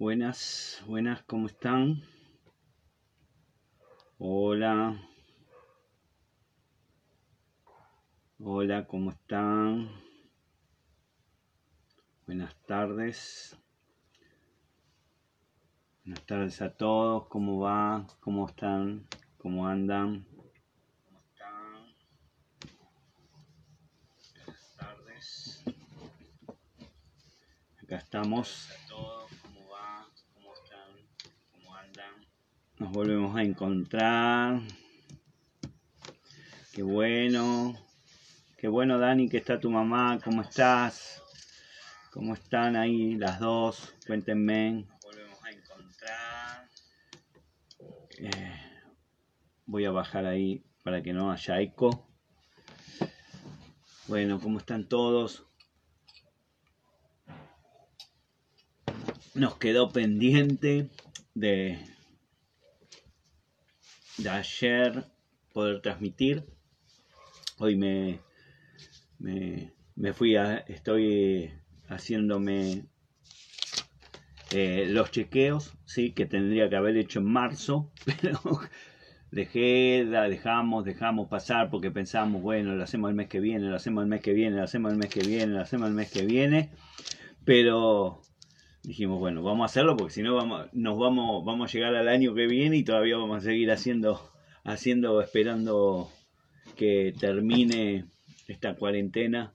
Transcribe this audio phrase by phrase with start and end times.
[0.00, 2.02] Buenas, buenas, ¿cómo están?
[4.16, 4.98] Hola.
[8.38, 9.90] Hola, ¿cómo están?
[12.24, 13.54] Buenas tardes.
[16.02, 17.26] Buenas tardes a todos.
[17.28, 18.06] ¿Cómo va?
[18.20, 19.06] ¿Cómo están?
[19.36, 20.24] ¿Cómo andan?
[21.04, 21.94] ¿Cómo están?
[24.46, 25.62] Buenas tardes.
[27.82, 28.68] Acá estamos.
[28.88, 30.06] ¿Cómo va?
[30.34, 30.90] ¿Cómo están?
[31.52, 32.14] ¿Cómo andan?
[32.80, 34.62] Nos volvemos a encontrar.
[36.72, 37.76] Qué bueno.
[38.56, 40.18] Qué bueno, Dani, que está tu mamá.
[40.24, 41.22] ¿Cómo estás?
[42.10, 43.94] ¿Cómo están ahí las dos?
[44.06, 44.86] Cuéntenme.
[45.02, 46.68] Volvemos a encontrar.
[48.18, 48.60] Eh,
[49.66, 52.08] voy a bajar ahí para que no haya eco.
[54.08, 55.44] Bueno, ¿cómo están todos?
[59.34, 60.88] Nos quedó pendiente
[61.34, 61.78] de,
[64.22, 65.04] de ayer
[65.52, 66.44] poder transmitir.
[67.58, 68.20] Hoy me,
[69.18, 71.52] me, me fui a, estoy
[71.88, 72.84] haciéndome
[74.52, 77.90] eh, los chequeos, sí, que tendría que haber hecho en marzo,
[78.20, 78.40] pero
[79.30, 84.02] dejé, dejamos, dejamos pasar porque pensamos, bueno, lo hacemos el mes que viene, lo hacemos
[84.02, 86.26] el mes que viene, lo hacemos el mes que viene, lo hacemos el mes que
[86.26, 86.70] viene,
[87.44, 88.20] pero
[88.82, 92.08] dijimos, bueno, vamos a hacerlo porque si no vamos, nos vamos, vamos a llegar al
[92.08, 94.20] año que viene y todavía vamos a seguir haciendo,
[94.64, 96.10] haciendo, esperando
[96.76, 98.06] que termine
[98.48, 99.54] esta cuarentena,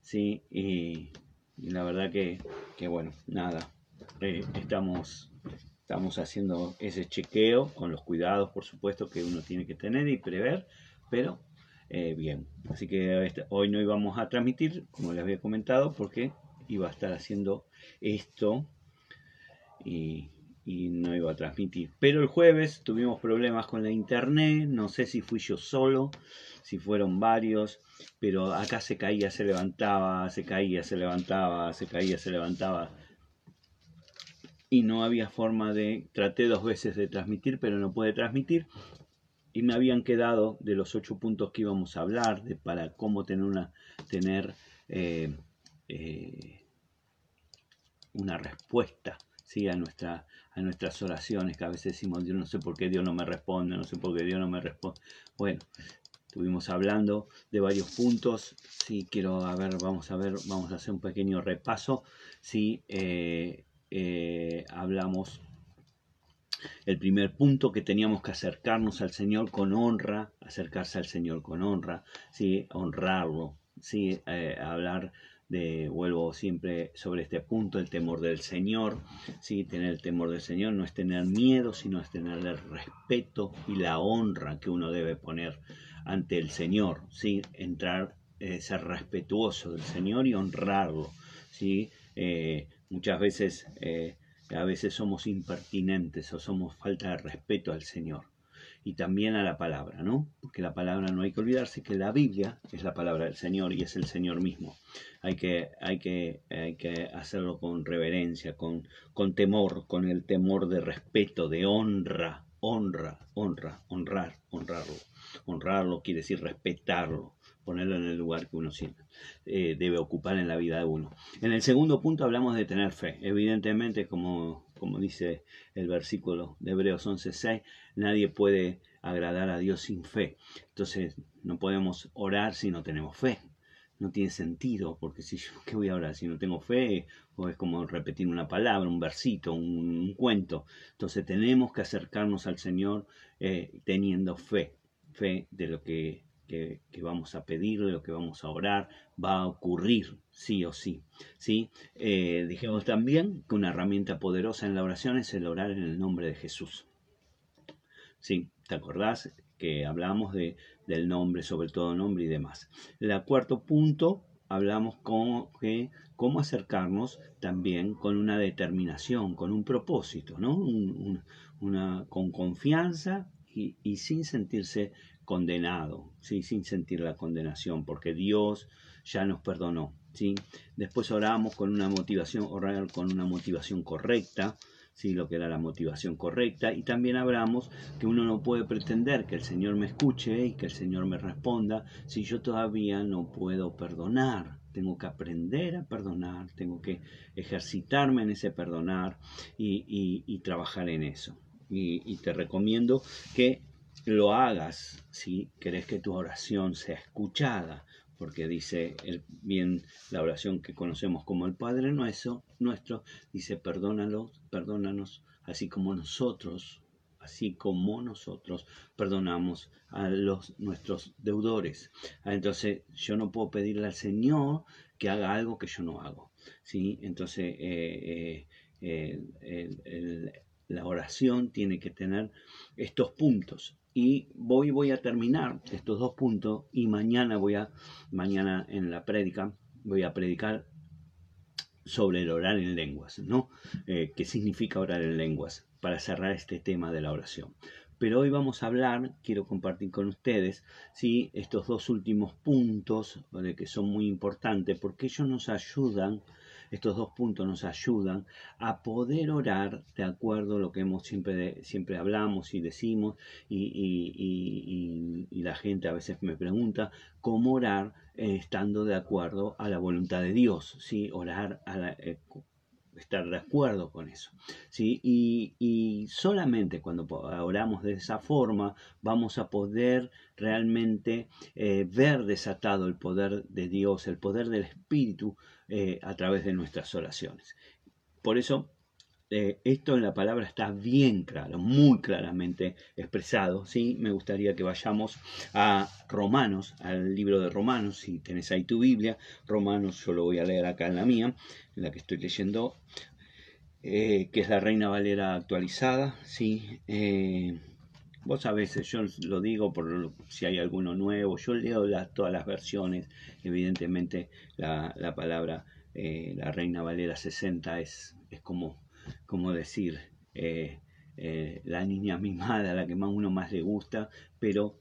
[0.00, 1.10] sí, y
[1.56, 3.70] la verdad que, bueno, nada,
[4.20, 5.30] eh, estamos,
[5.80, 10.18] estamos haciendo ese chequeo con los cuidados, por supuesto, que uno tiene que tener y
[10.18, 10.66] prever,
[11.10, 11.40] pero
[11.88, 12.46] eh, bien.
[12.68, 16.32] Así que este, hoy no íbamos a transmitir, como les había comentado, porque
[16.68, 17.66] iba a estar haciendo
[18.00, 18.68] esto
[19.84, 20.30] y,
[20.66, 21.90] no iba a transmitir.
[21.98, 26.10] Pero el jueves tuvimos problemas con la internet, no sé si fui yo solo,
[26.62, 27.80] si fueron varios,
[28.18, 32.90] pero acá se caía, se levantaba, se caía, se levantaba, se caía, se levantaba.
[34.68, 38.66] Y no había forma de, traté dos veces de transmitir, pero no pude transmitir.
[39.54, 43.24] Y me habían quedado de los ocho puntos que íbamos a hablar, de para cómo
[43.24, 43.72] tener una,
[44.10, 44.54] tener,
[44.88, 45.34] eh,
[45.88, 46.57] eh,
[48.18, 49.68] una respuesta ¿sí?
[49.68, 53.04] a, nuestra, a nuestras oraciones, que a veces decimos, Dios no sé por qué Dios
[53.04, 55.00] no me responde, no sé por qué Dios no me responde.
[55.36, 55.60] Bueno,
[56.28, 58.54] Estuvimos hablando de varios puntos.
[58.86, 62.04] Sí, quiero a ver, vamos a ver, vamos a hacer un pequeño repaso.
[62.42, 65.40] Sí, eh, eh, hablamos
[66.84, 71.62] el primer punto que teníamos que acercarnos al Señor con honra, acercarse al Señor con
[71.62, 75.12] honra, sí, honrarlo, sí, eh, hablar
[75.48, 78.98] de, vuelvo siempre sobre este punto, el temor del Señor,
[79.40, 83.52] sí, tener el temor del Señor no es tener miedo, sino es tener el respeto
[83.66, 85.58] y la honra que uno debe poner
[86.04, 87.42] ante el Señor, ¿sí?
[87.54, 91.10] entrar, eh, ser respetuoso del Señor y honrarlo.
[91.50, 91.90] ¿sí?
[92.14, 94.16] Eh, muchas veces, eh,
[94.50, 98.24] a veces somos impertinentes o somos falta de respeto al Señor
[98.84, 100.28] y también a la palabra, ¿no?
[100.40, 103.72] Porque la palabra no hay que olvidarse que la Biblia es la palabra del Señor
[103.72, 104.76] y es el Señor mismo.
[105.20, 110.68] Hay que, hay que, hay que hacerlo con reverencia, con, con temor, con el temor
[110.68, 114.94] de respeto, de honra, honra, honra, honrar, honrarlo.
[115.44, 117.34] Honrarlo quiere decir respetarlo,
[117.64, 118.70] ponerlo en el lugar que uno
[119.44, 121.14] eh, debe ocupar en la vida de uno.
[121.42, 123.18] En el segundo punto hablamos de tener fe.
[123.20, 125.44] Evidentemente, como, como dice
[125.74, 127.62] el versículo de Hebreos 11.6,
[127.96, 130.36] nadie puede agradar a Dios sin fe.
[130.68, 133.38] Entonces, no podemos orar si no tenemos fe
[133.98, 136.14] no tiene sentido, porque si yo, ¿qué voy a orar?
[136.14, 140.64] Si no tengo fe, o es como repetir una palabra, un versito, un, cuento.
[140.92, 143.06] Entonces tenemos que acercarnos al Señor
[143.40, 144.74] eh, teniendo fe,
[145.12, 146.24] fe de lo que,
[147.02, 148.88] vamos a pedir, de lo que vamos a orar,
[149.22, 151.02] va a ocurrir sí o sí.
[151.38, 151.70] ¿sí?
[151.94, 155.98] Eh, dijimos también que una herramienta poderosa en la oración es el orar en el
[155.98, 156.86] nombre de Jesús.
[158.20, 158.48] ¿Sí?
[158.66, 159.32] ¿Te acordás?
[159.58, 160.56] que hablamos de,
[160.86, 162.70] del nombre, sobre todo nombre y demás.
[163.00, 170.38] El cuarto punto, hablamos con que, cómo acercarnos también con una determinación, con un propósito,
[170.38, 170.56] ¿no?
[171.60, 174.92] una, con confianza y, sin sentirse
[175.28, 176.42] condenado, ¿sí?
[176.42, 178.66] sin sentir la condenación, porque Dios
[179.04, 179.92] ya nos perdonó.
[180.14, 180.34] ¿sí?
[180.74, 184.56] Después oramos con una motivación, orar con una motivación correcta,
[184.94, 185.12] ¿sí?
[185.12, 186.72] lo que era la motivación correcta.
[186.72, 187.70] Y también hablamos
[188.00, 191.18] que uno no puede pretender que el Señor me escuche y que el Señor me
[191.18, 194.56] responda si yo todavía no puedo perdonar.
[194.72, 197.02] Tengo que aprender a perdonar, tengo que
[197.36, 199.18] ejercitarme en ese perdonar
[199.58, 201.36] y, trabajar en eso.
[201.68, 203.02] Y, te recomiendo
[203.34, 203.67] que
[204.06, 207.84] lo hagas si querés que tu oración sea escuchada,
[208.18, 214.40] porque dice el, bien la oración que conocemos como el Padre nuestro, nuestro dice perdónalos,
[214.50, 216.82] perdónanos, así como nosotros,
[217.20, 218.66] así como nosotros
[218.96, 221.90] perdonamos a los nuestros deudores.
[222.24, 224.64] Ah, entonces yo no puedo pedirle al Señor
[224.98, 226.32] que haga algo que yo no hago.
[226.64, 226.98] ¿sí?
[227.02, 228.46] Entonces eh,
[228.80, 230.32] eh, eh,
[230.68, 232.30] la oración tiene que tener
[232.76, 237.70] estos puntos y voy, voy a terminar estos dos puntos y mañana voy a,
[238.10, 239.52] mañana en la prédica,
[239.84, 240.66] voy a predicar
[241.84, 243.48] sobre el orar en lenguas, ¿no?
[243.86, 245.66] Eh, ¿Qué significa orar en lenguas?
[245.80, 247.54] Para cerrar este tema de la oración.
[247.98, 250.62] Pero hoy vamos a hablar, quiero compartir con ustedes,
[250.92, 251.30] ¿sí?
[251.32, 253.24] estos dos últimos puntos
[253.56, 256.22] que son muy importantes porque ellos nos ayudan
[256.70, 258.26] estos dos puntos nos ayudan
[258.58, 263.16] a poder orar de acuerdo a lo que hemos siempre, siempre hablamos y decimos
[263.48, 269.78] y, la gente a veces me pregunta cómo orar eh, estando de acuerdo a la
[269.78, 271.10] voluntad de Dios, ¿sí?
[271.12, 272.18] orar a la, eh,
[272.98, 274.30] estar de acuerdo con eso.
[274.68, 275.00] ¿sí?
[275.02, 282.94] Y, solamente cuando oramos de esa forma vamos a poder realmente eh, ver desatado el
[282.94, 285.36] poder de Dios, el poder del Espíritu
[285.68, 287.56] eh, a través de nuestras oraciones.
[288.22, 288.70] Por eso
[289.30, 293.66] eh, esto en la palabra está bien claro, muy claramente expresado.
[293.66, 293.96] ¿sí?
[293.98, 295.18] Me gustaría que vayamos
[295.52, 299.18] a Romanos, al libro de Romanos, si tenés ahí tu Biblia.
[299.46, 301.34] Romanos yo lo voy a leer acá en la mía,
[301.76, 302.76] en la que estoy leyendo,
[303.82, 306.14] eh, que es la Reina Valera actualizada.
[306.24, 306.80] ¿sí?
[306.86, 307.60] Eh,
[308.24, 311.84] vos a veces, yo lo digo por si hay alguno nuevo, yo leo
[312.14, 313.08] todas las versiones,
[313.44, 318.87] evidentemente la, palabra, la Reina Valera 60 es, es como
[319.26, 319.98] como decir,
[320.34, 320.80] eh,
[321.16, 324.08] eh, la niña mimada, la que más uno más le gusta,
[324.38, 324.78] pero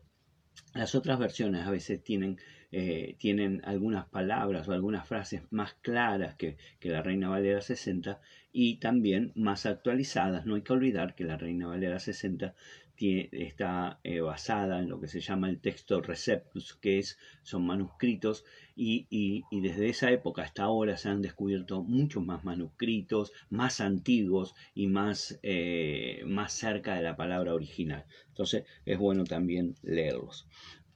[0.74, 2.38] las otras versiones a veces tienen,
[2.71, 8.19] eh, tienen algunas palabras o algunas frases más claras que, que, la Reina Valera 60
[8.51, 10.45] y también más actualizadas.
[10.45, 12.53] No hay que olvidar que la Reina Valera 60
[12.99, 18.43] está eh, basada en lo que se llama el texto Receptus, que es, son manuscritos,
[18.75, 24.87] y, desde esa época hasta ahora se han descubierto muchos más manuscritos, más antiguos y
[24.87, 28.05] más, eh, más cerca de la palabra original.
[28.29, 30.47] Entonces es bueno también leerlos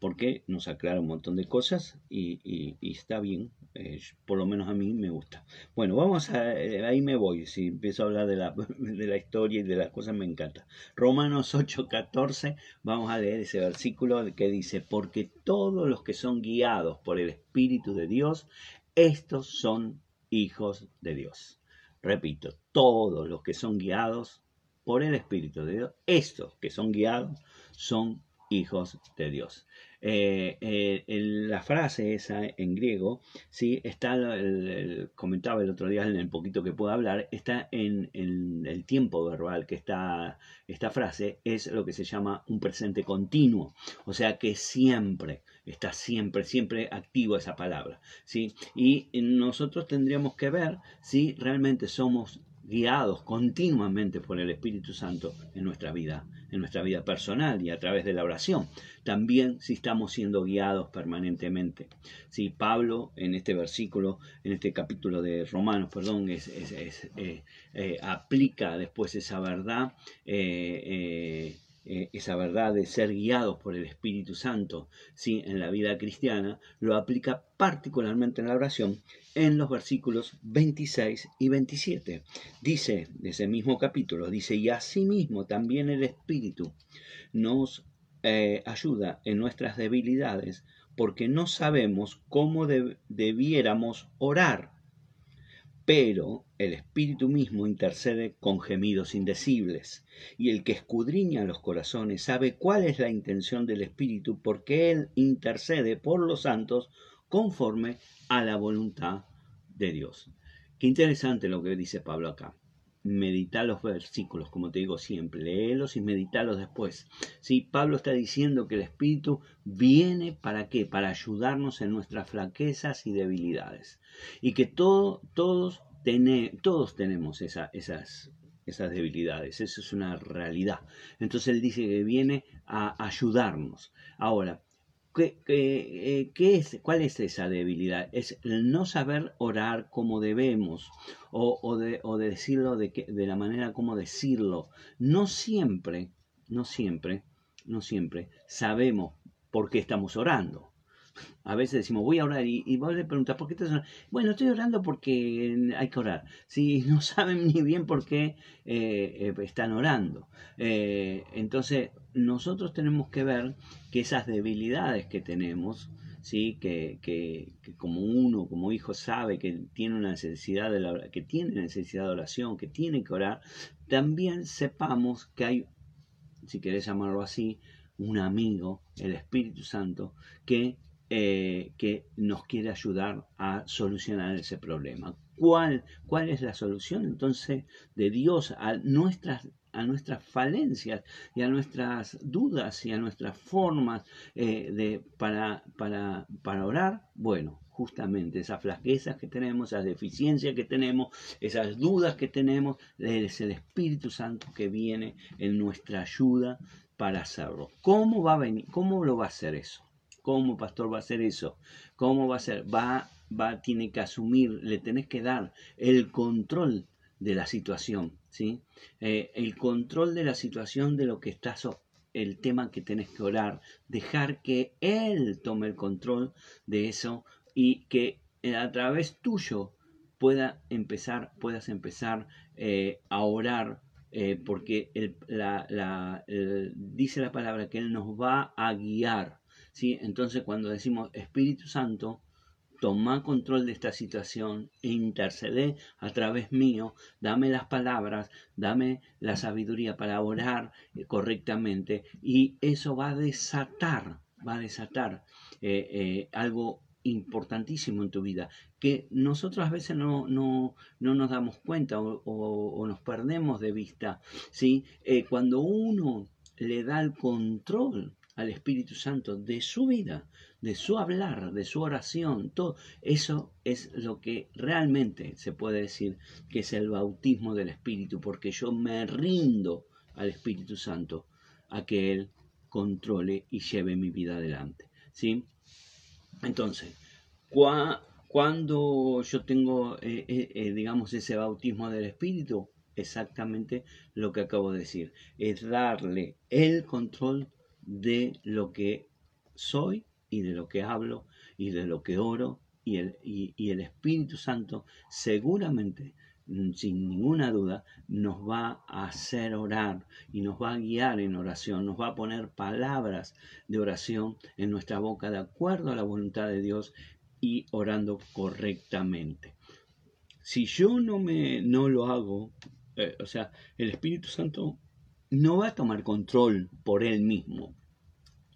[0.02, 4.74] porque nos aclara un montón de cosas y, está bien, eh, por lo menos a
[4.74, 5.46] mí me gusta.
[5.76, 9.16] Bueno, vamos a, eh, ahí me voy, si empiezo a hablar de la, de la
[9.16, 10.66] historia y de las cosas me encanta.
[10.96, 16.98] Romanos 8:14, vamos a leer ese versículo que dice, porque todos los que son guiados
[17.04, 18.48] por el Espíritu de Dios,
[18.96, 20.02] estos son
[20.32, 21.62] hijos de Dios.
[22.02, 24.42] Repito, todos los que son guiados
[24.84, 27.40] por el Espíritu de Dios, estos que son guiados
[27.70, 29.68] son hijos de Dios.
[30.04, 33.22] Eh, eh, la frase esa en griego,
[33.52, 33.82] ¿sí?
[33.84, 34.18] está,
[35.14, 39.68] comentaba el otro día en el poquito que puedo hablar, está en, el tiempo verbal
[39.68, 44.56] que está, esta frase es lo que se llama un presente continuo, o sea que
[44.56, 48.56] siempre, está siempre, siempre activo esa palabra, ¿sí?
[48.76, 55.64] Y nosotros tendríamos que ver si realmente somos guiados continuamente por el Espíritu Santo en
[55.64, 58.68] nuestra vida, en nuestra vida personal y a través de la oración.
[59.04, 61.88] También si estamos siendo guiados permanentemente.
[62.30, 68.78] Si Pablo en este versículo, en este capítulo de Romanos, perdón, es, eh, eh, aplica
[68.78, 69.94] después esa verdad.
[70.26, 75.42] Eh, esa verdad de ser guiados por el Espíritu Santo ¿sí?
[75.46, 79.02] en la vida cristiana, lo aplica particularmente en la oración
[79.34, 82.24] en los versículos 26 y 27.
[82.62, 86.74] Dice, de ese mismo capítulo, dice, y asimismo también el Espíritu
[87.34, 87.84] nos
[88.24, 90.64] eh, ayuda en nuestras debilidades,
[90.96, 94.72] porque no sabemos cómo debiéramos orar,
[95.86, 100.06] pero el Espíritu mismo intercede con gemidos indecibles,
[100.38, 105.10] y el que escudriña los corazones sabe cuál es la intención del Espíritu, porque Él
[105.16, 106.90] intercede por los santos
[107.30, 107.98] conforme
[108.30, 109.26] a la voluntad
[109.76, 110.30] de Dios.
[110.78, 112.56] Qué interesante lo que dice Pablo acá.
[113.04, 117.08] Medita los versículos, como te digo siempre, léelos y meditalos después.
[117.40, 120.86] Sí, Pablo está diciendo que el Espíritu viene para qué?
[120.86, 124.00] Para ayudarnos en nuestras flaquezas y debilidades.
[124.40, 125.82] Y que todo, todos,
[126.62, 127.70] todos tenemos esas
[128.66, 130.80] esas debilidades, eso es una realidad.
[131.20, 133.92] Entonces Él dice que viene a ayudarnos.
[134.18, 134.62] Ahora,
[135.14, 138.10] ¿qué, qué, qué es, ¿cuál es esa debilidad?
[138.12, 140.90] Es el no saber orar como debemos
[141.32, 144.70] o, o, de, o de, decirlo de, que, de la manera como decirlo.
[145.00, 146.12] No siempre,
[146.48, 147.24] no siempre,
[147.66, 149.14] no siempre sabemos
[149.52, 150.71] por qué estamos orando.
[151.44, 153.88] A veces decimos, voy a orar y, y vos le preguntas, ¿por qué estás orando?
[154.12, 156.24] Bueno, estoy orando porque hay que orar.
[156.48, 160.28] Si no saben ni bien por qué eh, eh, están orando.
[160.58, 163.56] Eh, entonces, nosotros tenemos que ver
[163.92, 165.90] que esas debilidades que tenemos,
[166.22, 166.58] ¿sí?
[166.60, 172.06] Que, que, como uno, como hijo, sabe que tiene una necesidad de que tiene necesidad
[172.06, 173.42] de oración, que tiene que orar,
[173.88, 175.66] también sepamos que hay,
[176.46, 177.60] si querés llamarlo así,
[177.98, 180.14] un amigo, el Espíritu Santo,
[180.46, 180.78] que
[181.14, 185.14] eh, que nos quiere ayudar a solucionar ese problema.
[185.36, 187.66] ¿Cuál, ¿Cuál es la solución entonces
[187.96, 191.04] de Dios a nuestras, a nuestras falencias
[191.36, 197.02] y a nuestras dudas y a nuestras formas eh, de, para, para, para orar?
[197.14, 201.10] Bueno, justamente esas flaquezas que tenemos, esas deficiencias que tenemos,
[201.42, 206.58] esas dudas que tenemos, es el Espíritu Santo que viene en nuestra ayuda
[206.96, 207.68] para hacerlo.
[207.82, 208.66] ¿Cómo va a venir?
[208.72, 209.91] ¿Cómo lo va a hacer eso?
[210.22, 211.58] ¿Cómo, pastor, va a hacer eso?
[211.96, 212.72] ¿Cómo va a ser?
[212.74, 216.88] Va, va, tiene que asumir, le tenés que dar el control
[217.20, 218.62] de la situación, ¿sí?
[219.00, 221.68] Eh, el control de la situación de lo que estás,
[222.14, 226.34] el tema que tenés que orar, dejar que Él tome el control
[226.66, 227.26] de eso
[227.56, 229.74] y que eh, a través tuyo
[230.20, 233.82] pueda empezar, puedas empezar eh, a orar
[234.46, 236.26] porque el, la,
[236.76, 239.41] dice la palabra que Él nos va a guiar
[239.72, 239.98] ¿sí?
[240.02, 242.22] Entonces cuando decimos Espíritu Santo,
[242.82, 249.38] toma control de esta situación e intercede a través mío, dame las palabras, dame la
[249.38, 255.24] sabiduría para orar eh, correctamente y eso va a desatar, va a desatar
[255.62, 258.50] eh, eh, algo importantísimo en tu vida,
[258.80, 264.22] que nosotros a veces no, no, no nos damos cuenta o, nos perdemos de vista.
[264.52, 264.86] ¿sí?
[265.30, 270.28] Cuando uno le da el control al Espíritu Santo de su vida,
[270.62, 276.18] de su hablar, de su oración, todo eso es lo que realmente se puede decir
[276.50, 281.26] que es el bautismo del Espíritu, porque yo me rindo al Espíritu Santo
[281.70, 282.30] a que Él
[282.70, 284.90] controle y lleve mi vida adelante.
[285.12, 285.46] ¿sí?
[286.42, 286.96] Entonces,
[288.28, 293.84] cuando yo tengo, eh, eh, eh, digamos, ese bautismo del Espíritu, exactamente
[294.14, 297.50] lo que acabo de decir, es darle el control
[297.82, 299.08] de lo que
[299.56, 301.26] soy y de lo que hablo
[301.58, 306.14] y de lo que oro y el, y, el Espíritu Santo seguramente
[306.48, 311.36] mm, sin ninguna duda, nos va a hacer orar y nos va a guiar en
[311.36, 313.36] oración, nos va a poner palabras
[313.68, 316.94] de oración en nuestra boca de acuerdo a la voluntad de Dios
[317.40, 319.56] y orando correctamente.
[320.42, 322.52] Si yo no me no lo hago,
[322.96, 324.78] eh, o sea, el Espíritu Santo
[325.32, 327.74] no va a tomar control por él mismo.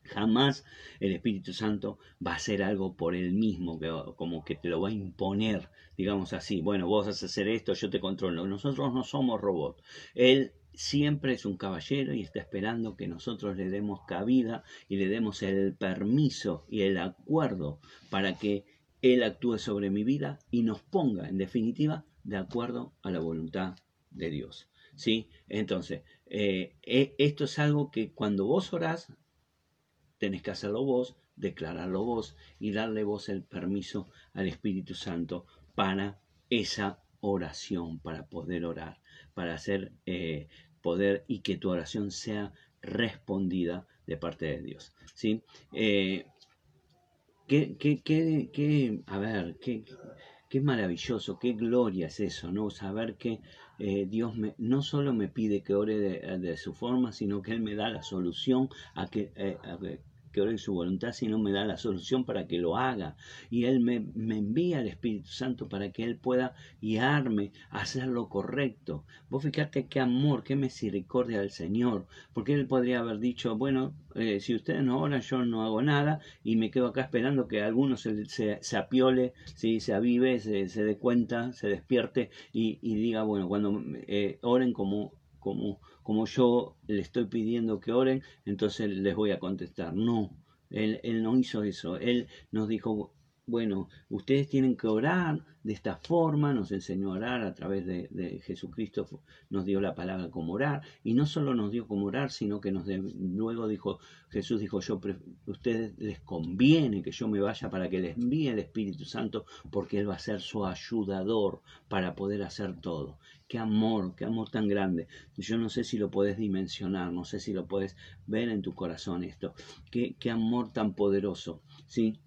[0.04, 0.66] Jamás
[1.00, 3.80] el Espíritu Santo va a hacer algo por él mismo,
[4.18, 6.62] como que te lo va a imponer, digamos así.
[6.62, 8.46] Bueno, vos vas a hacer esto, yo te controlo.
[8.46, 9.82] Nosotros no somos robots.
[10.14, 15.08] Él siempre es un caballero y está esperando que nosotros le demos cabida y le
[15.08, 17.80] demos el permiso y el acuerdo
[18.10, 18.66] para que
[19.02, 23.76] Él actúe sobre mi vida y nos ponga, en definitiva, de acuerdo a la voluntad
[24.12, 24.68] de Dios.
[24.96, 25.28] ¿Sí?
[25.50, 29.14] Entonces, eh, eh, esto es algo que cuando vos orás,
[30.18, 36.20] tenés que hacerlo vos, declararlo vos y darle vos el permiso al Espíritu Santo para
[36.50, 39.02] esa oración, para poder orar,
[39.34, 40.48] para hacer eh,
[40.82, 44.94] poder y que tu oración sea respondida de parte de Dios.
[45.14, 45.42] ¿sí?
[45.74, 46.26] Eh,
[47.48, 49.84] ¿qué, qué, qué, qué, a ver, qué,
[50.50, 52.70] qué maravilloso, qué gloria es eso, ¿no?
[52.70, 53.42] Saber que
[53.80, 57.52] eh, Dios me, no solo me pide que ore de, de, su forma, sino que
[57.52, 60.00] Él me da la solución a que, eh, a que
[60.42, 63.16] ore su voluntad, sino me da la solución para que lo haga.
[63.50, 68.08] Y Él me, me, envía al Espíritu Santo para que Él pueda guiarme a hacer
[68.08, 69.06] lo correcto.
[69.30, 74.40] Vos fíjate qué amor, qué misericordia del Señor, porque Él podría haber dicho, bueno, eh,
[74.40, 77.98] si ustedes no oran, yo no hago nada y me quedo acá esperando que alguno
[77.98, 83.24] se, se, se apiole, se avive, se, se dé cuenta, se despierte y, y diga,
[83.24, 85.14] bueno, cuando eh, oren como
[85.46, 89.94] como, como yo le estoy pidiendo que oren, entonces les voy a contestar.
[89.94, 90.36] No,
[90.72, 91.98] él, él no hizo eso.
[91.98, 93.14] Él nos dijo,
[93.48, 98.42] bueno, ustedes tienen que orar de esta forma, nos enseñó a orar a través de,
[98.44, 99.08] Jesucristo,
[99.50, 102.72] nos dio la palabra como orar, y no solo nos dio como orar, sino que
[102.72, 104.00] nos luego dijo,
[104.30, 105.00] Jesús dijo, yo,
[105.46, 110.00] ustedes les conviene que yo me vaya para que les envíe el Espíritu Santo, porque
[110.00, 113.20] Él va a ser su ayudador para poder hacer todo.
[113.48, 115.08] Qué amor, qué amor tan grande.
[115.38, 118.74] Yo no sé si lo puedes dimensionar, no sé si lo puedes ver en tu
[118.74, 119.54] corazón esto.
[119.92, 122.20] Qué, qué amor tan poderoso, ¿sí?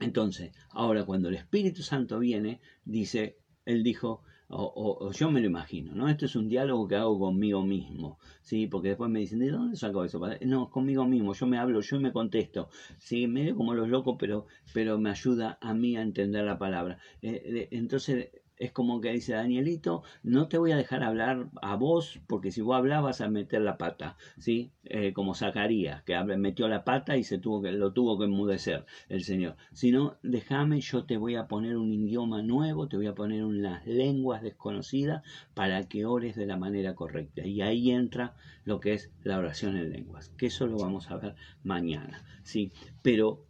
[0.00, 5.94] Entonces, ahora cuando el Espíritu Santo viene, dice, él dijo, o, yo me lo imagino,
[5.94, 6.08] ¿no?
[6.08, 8.66] Esto es un diálogo que hago conmigo mismo, ¿sí?
[8.66, 10.20] Porque después me dicen, ¿de dónde saco eso?
[10.44, 13.28] No, conmigo mismo, yo me hablo, yo me contesto, ¿sí?
[13.28, 16.98] Medio como los locos, pero, pero me ayuda a mí a entender la palabra.
[17.22, 18.30] Eh, entonces,
[18.60, 22.60] es como que dice Danielito, no te voy a dejar hablar a vos, porque si
[22.60, 24.70] vos hablas vas a meter la pata, ¿sí?
[24.84, 28.84] Eh, como Zacarías, que metió la pata y se tuvo que, lo tuvo que enmudecer
[29.08, 29.56] el Señor.
[29.72, 33.86] Sino, déjame, yo te voy a poner un idioma nuevo, te voy a poner unas
[33.86, 35.22] lenguas desconocidas
[35.54, 37.46] para que ores de la manera correcta.
[37.46, 41.16] Y ahí entra lo que es la oración en lenguas, que eso lo vamos a
[41.16, 42.72] ver mañana, ¿sí?
[43.00, 43.46] Pero,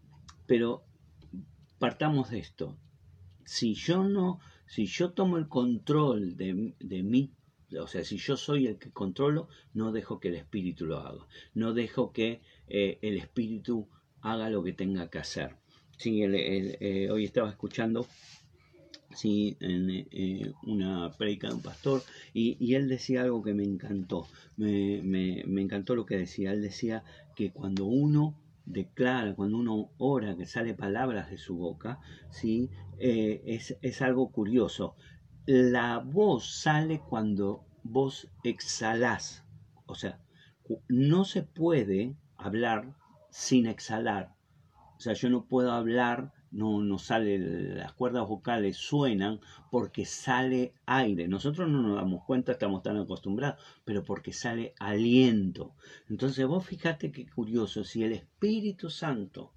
[0.47, 0.85] pero
[1.81, 2.77] partamos de esto.
[3.45, 4.39] Si yo no
[4.71, 7.33] si yo tomo el control de, de mí,
[7.77, 11.27] o sea, si yo soy el que controlo, no dejo que el espíritu lo haga.
[11.55, 13.89] No dejo que eh, el espíritu
[14.21, 15.57] haga lo que tenga que hacer.
[15.99, 18.07] Sí, eh, hoy estaba escuchando
[19.13, 24.29] sí, eh, una predica de un pastor y, él decía algo que me encantó.
[24.57, 26.53] Me, me encantó lo que decía.
[26.53, 27.03] Él decía
[27.35, 28.37] que cuando uno
[28.73, 32.01] declara, cuando uno ora, que sale palabras de su boca,
[32.31, 32.71] ¿sí?
[32.99, 34.97] Eh, es, es algo curioso.
[35.47, 39.45] La voz sale cuando vos exhalás.
[39.87, 40.21] O sea,
[40.89, 42.95] no se puede hablar
[43.31, 44.35] sin exhalar.
[44.97, 49.41] O sea, yo no puedo hablar no, no sale, las cuerdas vocales suenan
[49.71, 51.29] porque sale aire.
[51.29, 55.75] Nosotros no nos damos cuenta, estamos tan acostumbrados, pero porque sale aliento.
[56.09, 59.53] Entonces vos fíjate qué curioso, si el Espíritu Santo,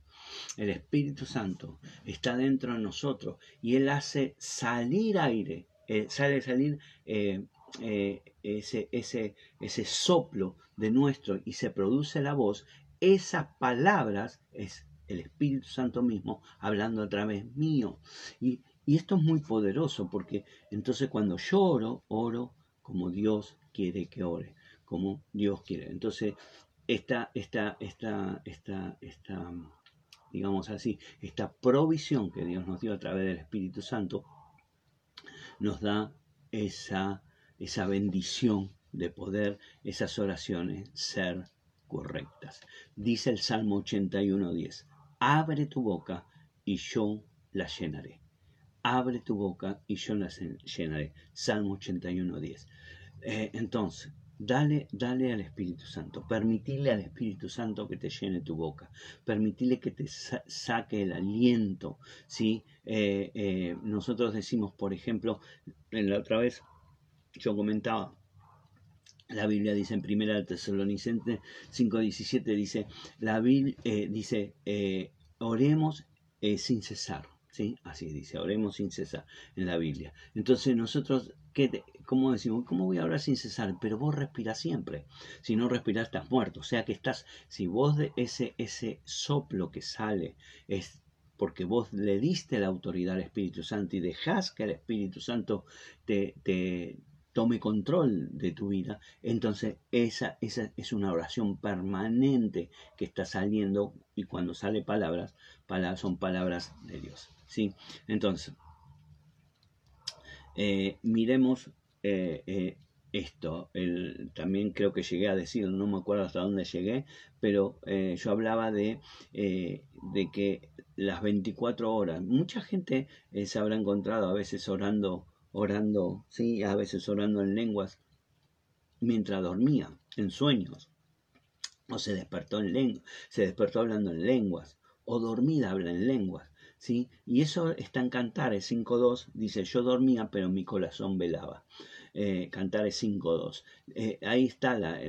[0.57, 6.79] el Espíritu Santo está dentro de nosotros y Él hace salir aire, eh, sale salir
[7.05, 7.43] eh,
[7.81, 12.65] eh, ese, ese, ese soplo de nuestro y se produce la voz,
[12.99, 17.99] esas palabras es el Espíritu Santo mismo hablando a través mío.
[18.39, 24.23] Y, esto es muy poderoso porque entonces cuando yo oro, oro como Dios quiere que
[24.23, 25.89] ore, como Dios quiere.
[25.89, 26.33] Entonces,
[26.85, 29.53] esta, esta, esta, esta, esta,
[30.33, 34.25] digamos así, esta provisión que Dios nos dio a través del Espíritu Santo,
[35.59, 36.11] nos da
[36.51, 37.23] esa,
[37.57, 41.45] esa bendición de poder esas oraciones ser
[41.87, 42.61] correctas.
[42.95, 44.85] Dice el Salmo 81.10,
[45.23, 46.25] abre tu boca
[46.65, 48.19] y yo la llenaré.
[48.83, 51.13] Abre tu boca y yo la llenaré.
[51.31, 52.67] Salmo 81, 10.
[53.21, 58.57] Eh, entonces, dale, dale al Espíritu Santo, permitirle al Espíritu Santo que te llene tu
[58.57, 58.91] boca,
[59.23, 61.99] permitirle que te saque el aliento.
[62.27, 62.65] ¿sí?
[62.85, 65.39] Eh, eh, nosotros decimos, por ejemplo,
[65.91, 66.61] en la otra vez
[67.31, 68.13] yo comentaba,
[69.33, 71.39] la Biblia dice en primera Tesalonicenses
[71.71, 72.87] 5.17, dice,
[73.19, 76.05] la Biblia eh, dice, eh, oremos
[76.41, 77.27] eh, sin cesar.
[77.49, 77.77] ¿Sí?
[77.83, 80.11] Así dice, oremos sin cesar en la Biblia.
[80.33, 82.65] Entonces nosotros, ¿qué ¿cómo decimos?
[82.65, 83.75] ¿Cómo voy a orar sin cesar?
[83.79, 85.05] Pero vos respiras siempre.
[85.43, 86.61] Si no respiras estás muerto.
[86.61, 90.35] O sea que estás, si vos de ese, ese soplo que sale
[90.67, 91.03] es
[91.37, 95.65] porque vos le diste la autoridad al Espíritu Santo y dejás que el Espíritu Santo
[96.05, 96.35] te,
[97.33, 103.93] tome control de tu vida, entonces esa, esa es una oración permanente que está saliendo
[104.15, 105.35] y cuando sale palabras,
[105.67, 107.29] palabras son palabras de Dios.
[107.47, 107.73] ¿sí?
[108.07, 108.53] Entonces,
[110.55, 111.71] eh, miremos
[112.03, 112.77] eh, eh,
[113.11, 113.69] esto.
[114.33, 117.05] también creo que llegué a decir, no me acuerdo hasta dónde llegué,
[117.39, 118.99] pero yo hablaba de,
[119.31, 123.07] de que las 24 horas, mucha gente
[123.45, 127.99] se habrá encontrado a veces orando orando, sí, a veces orando en lenguas,
[128.99, 130.89] mientras dormía, en sueños,
[131.89, 136.49] o se despertó en lenguas, se despertó hablando en lenguas, o dormida habla en lenguas,
[136.77, 137.09] ¿sí?
[137.25, 141.65] Y eso está en Cantares 5.2, dice, yo dormía, pero mi corazón velaba.
[142.13, 143.63] Eh, Cantares 5.2.
[143.95, 144.99] Eh, ahí está la,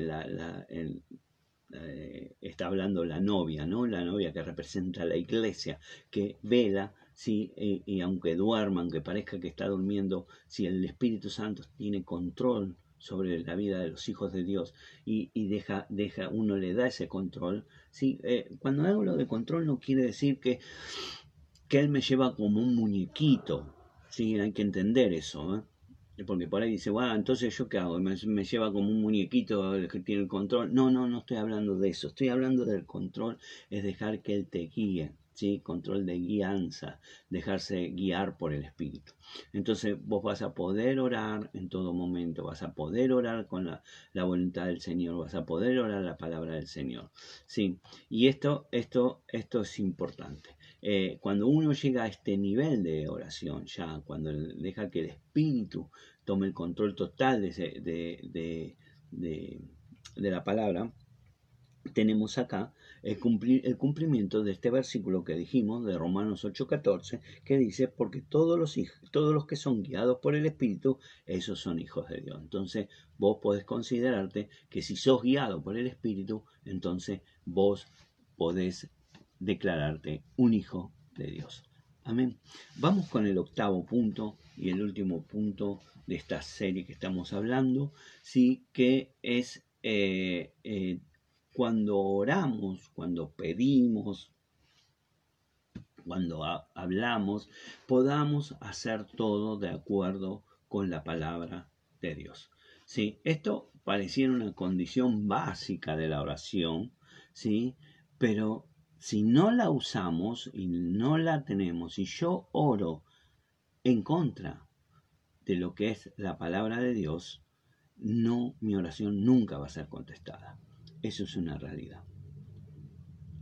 [0.70, 3.86] eh, está hablando la novia, ¿no?
[3.86, 5.80] La novia que representa la iglesia,
[6.10, 7.52] que vela ¿sí?
[7.56, 13.38] y aunque duerma, aunque parezca que está durmiendo, si el Espíritu Santo tiene control sobre
[13.40, 14.74] la vida de los hijos de Dios
[15.04, 17.66] y, deja, deja, uno le da ese control.
[17.90, 18.18] ¿sí?
[18.22, 20.60] Eh, cuando hablo de control no quiere decir que
[21.68, 23.74] que Él me lleva como un muñequito.
[24.08, 25.56] Sí, hay que entender eso.
[25.56, 26.24] ¿eh?
[26.24, 29.74] Porque por ahí dice, bueno, entonces yo qué hago, me, me, lleva como un muñequito
[29.74, 30.72] el que tiene el control.
[30.72, 32.08] No, no, no estoy hablando de eso.
[32.08, 33.38] Estoy hablando del control,
[33.70, 35.12] es dejar que Él te guíe.
[35.34, 35.60] ¿Sí?
[35.60, 39.12] control de guianza, dejarse guiar por el Espíritu.
[39.52, 43.82] Entonces vos vas a poder orar en todo momento, vas a poder orar con la,
[44.12, 47.10] la, voluntad del Señor, vas a poder orar la palabra del Señor.
[47.46, 47.78] ¿sí?
[48.08, 50.56] Y esto, esto, esto es importante.
[50.86, 55.88] Eh, cuando uno llega a este nivel de oración, ya cuando deja que el Espíritu
[56.26, 58.76] tome el control total de,
[59.10, 59.56] de,
[60.16, 60.92] la palabra,
[61.94, 62.73] tenemos acá
[63.04, 63.18] el,
[63.64, 68.78] el, cumplimiento de este versículo que dijimos de Romanos 8:14, que dice, porque todos los,
[68.78, 72.38] hijos, todos los que son guiados por el Espíritu, esos son hijos de Dios.
[72.40, 72.88] Entonces
[73.18, 77.86] vos podés considerarte que si sos guiado por el Espíritu, entonces vos
[78.36, 78.90] podés
[79.38, 81.62] declararte un hijo de Dios.
[82.04, 82.38] Amén.
[82.76, 87.92] Vamos con el octavo punto y el último punto de esta serie que estamos hablando,
[88.22, 91.00] sí, que es eh, eh,
[91.54, 94.32] cuando oramos, cuando pedimos,
[96.04, 97.48] cuando hablamos,
[97.86, 102.50] podamos hacer todo de acuerdo con la palabra de Dios.
[102.84, 103.20] ¿sí?
[103.22, 106.92] Esto pareciera una condición básica de la oración,
[107.32, 107.76] ¿sí?
[108.18, 108.66] pero
[108.98, 113.04] si no la usamos y no la tenemos, y yo oro
[113.84, 114.66] en contra
[115.44, 117.44] de lo que es la palabra de Dios,
[117.96, 120.58] no, mi oración nunca va a ser contestada.
[121.04, 122.02] Eso es una realidad.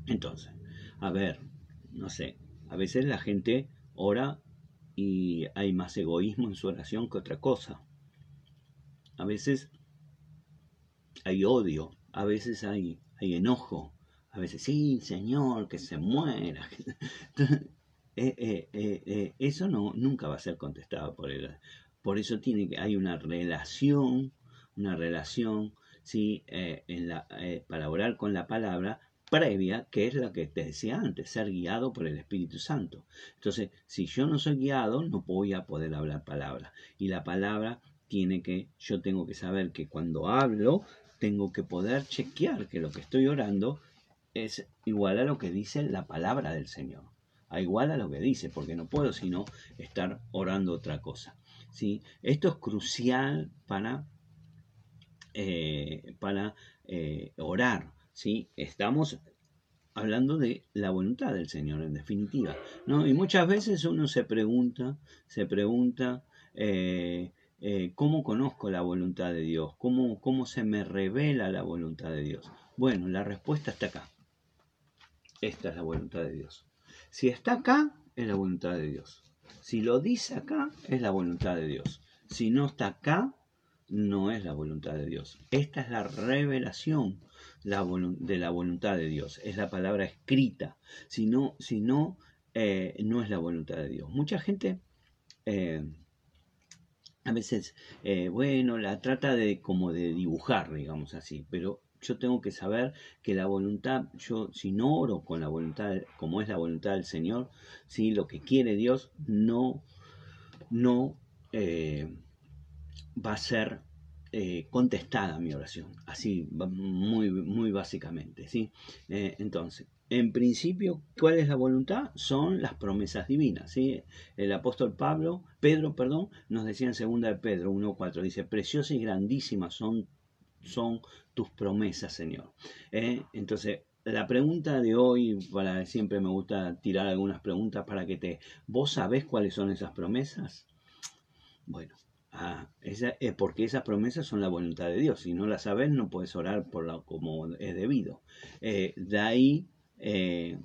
[0.07, 0.51] Entonces,
[0.99, 1.39] a ver,
[1.93, 2.37] no sé,
[2.69, 4.41] a veces la gente ora
[4.97, 7.81] y hay más egoísmo en su oración que otra cosa.
[9.17, 9.71] A veces
[11.25, 13.95] hay odio, a veces hay, hay enojo,
[14.33, 16.69] a veces, sí, Señor, que se muera.
[18.15, 21.57] Eh, eh, eh, eso no, nunca va a ser contestado por él.
[22.03, 24.35] Por eso tiene que, hay una relación,
[24.77, 25.73] una relación,
[26.03, 26.45] ¿sí?
[26.47, 27.27] en la,
[27.69, 29.01] para orar con la palabra
[29.33, 33.07] previa, que es la que te decía antes, ser guiado por el Espíritu Santo.
[33.37, 36.75] Entonces, si yo no soy guiado, no voy a poder hablar palabra.
[36.99, 40.83] Y la palabra tiene que, yo tengo que saber que cuando hablo,
[41.19, 43.81] tengo que poder chequear que lo que estoy orando
[44.35, 47.05] es igual a lo que dice la palabra del Señor.
[47.49, 49.47] A igual a lo que dice, porque no puedo sino
[49.79, 51.37] estar orando otra cosa.
[51.71, 52.03] ¿sí?
[52.23, 54.05] Esto es crucial para,
[55.35, 57.93] eh, para eh, orar.
[58.13, 58.51] ¿sí?
[58.57, 59.19] Estamos
[59.95, 62.57] hablando de la voluntad del Señor, en definitiva.
[62.87, 63.07] ¿no?
[63.07, 67.33] Y muchas veces uno se pregunta, se pregunta, eh,
[67.95, 69.75] ¿cómo conozco la voluntad de Dios?
[69.79, 72.51] ¿Cómo, ¿Cómo se me revela la voluntad de Dios?
[72.77, 74.09] Bueno, la respuesta está acá.
[75.41, 76.67] Esta es la voluntad de Dios.
[77.11, 79.23] Si está acá, es la voluntad de Dios.
[79.61, 82.01] Si lo dice acá, es la voluntad de Dios.
[82.29, 83.35] Si no está acá,
[83.93, 85.39] no es la voluntad de Dios.
[85.51, 87.21] Esta es la revelación
[87.63, 89.39] de la voluntad de Dios.
[89.45, 90.79] Es la palabra escrita.
[91.09, 92.17] Si no, si no,
[92.55, 94.09] eh, no es la voluntad de Dios.
[94.09, 94.81] Mucha gente
[95.45, 95.85] eh,
[97.25, 102.41] a veces, eh, bueno, la trata de como de dibujar, digamos así, pero yo tengo
[102.41, 106.57] que saber que la voluntad, yo si no oro con la voluntad, como es la
[106.57, 107.51] voluntad del Señor,
[107.87, 109.85] si lo que quiere Dios no,
[110.71, 111.19] no
[113.15, 113.81] va a ser
[114.33, 118.71] eh, contestada mi oración, así muy, muy básicamente, ¿sí?
[119.09, 122.11] Eh, entonces, en principio, ¿cuál es la voluntad?
[122.15, 124.03] Son las promesas divinas, ¿sí?
[124.37, 129.01] El apóstol Pablo, Pedro, perdón, nos decía en segunda de Pedro 1.4, dice, preciosas y
[129.01, 130.07] grandísimas son
[130.65, 131.01] son
[131.35, 132.53] tus promesas, Señor.
[132.91, 133.23] ¿Eh?
[133.33, 138.41] Entonces, la pregunta de hoy, para siempre me gusta tirar algunas preguntas para que te...
[138.67, 140.67] ¿Vos sabés cuáles son esas promesas?
[141.67, 141.95] Bueno,
[142.33, 145.21] ah, esa, es porque esas promesas son la voluntad de Dios.
[145.21, 148.23] Si no las sabes, no puedes orar por la, como es debido.
[148.61, 149.69] Eh, de ahí
[149.99, 150.59] eh,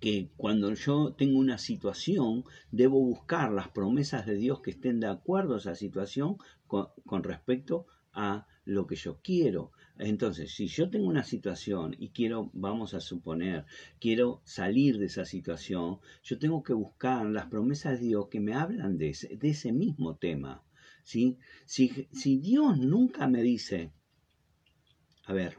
[0.00, 5.06] que cuando yo tengo una situación, debo buscar las promesas de Dios que estén de
[5.06, 6.36] acuerdo a esa situación
[6.66, 9.72] con, con respecto a lo que yo quiero.
[10.00, 13.66] Entonces, si yo tengo una situación y quiero, vamos a suponer,
[14.00, 18.54] quiero salir de esa situación, yo tengo que buscar las promesas de Dios que me
[18.54, 20.62] hablan de ese, mismo tema.
[21.04, 21.36] ¿sí?
[21.66, 23.92] Si, si Dios nunca me dice,
[25.26, 25.58] a ver,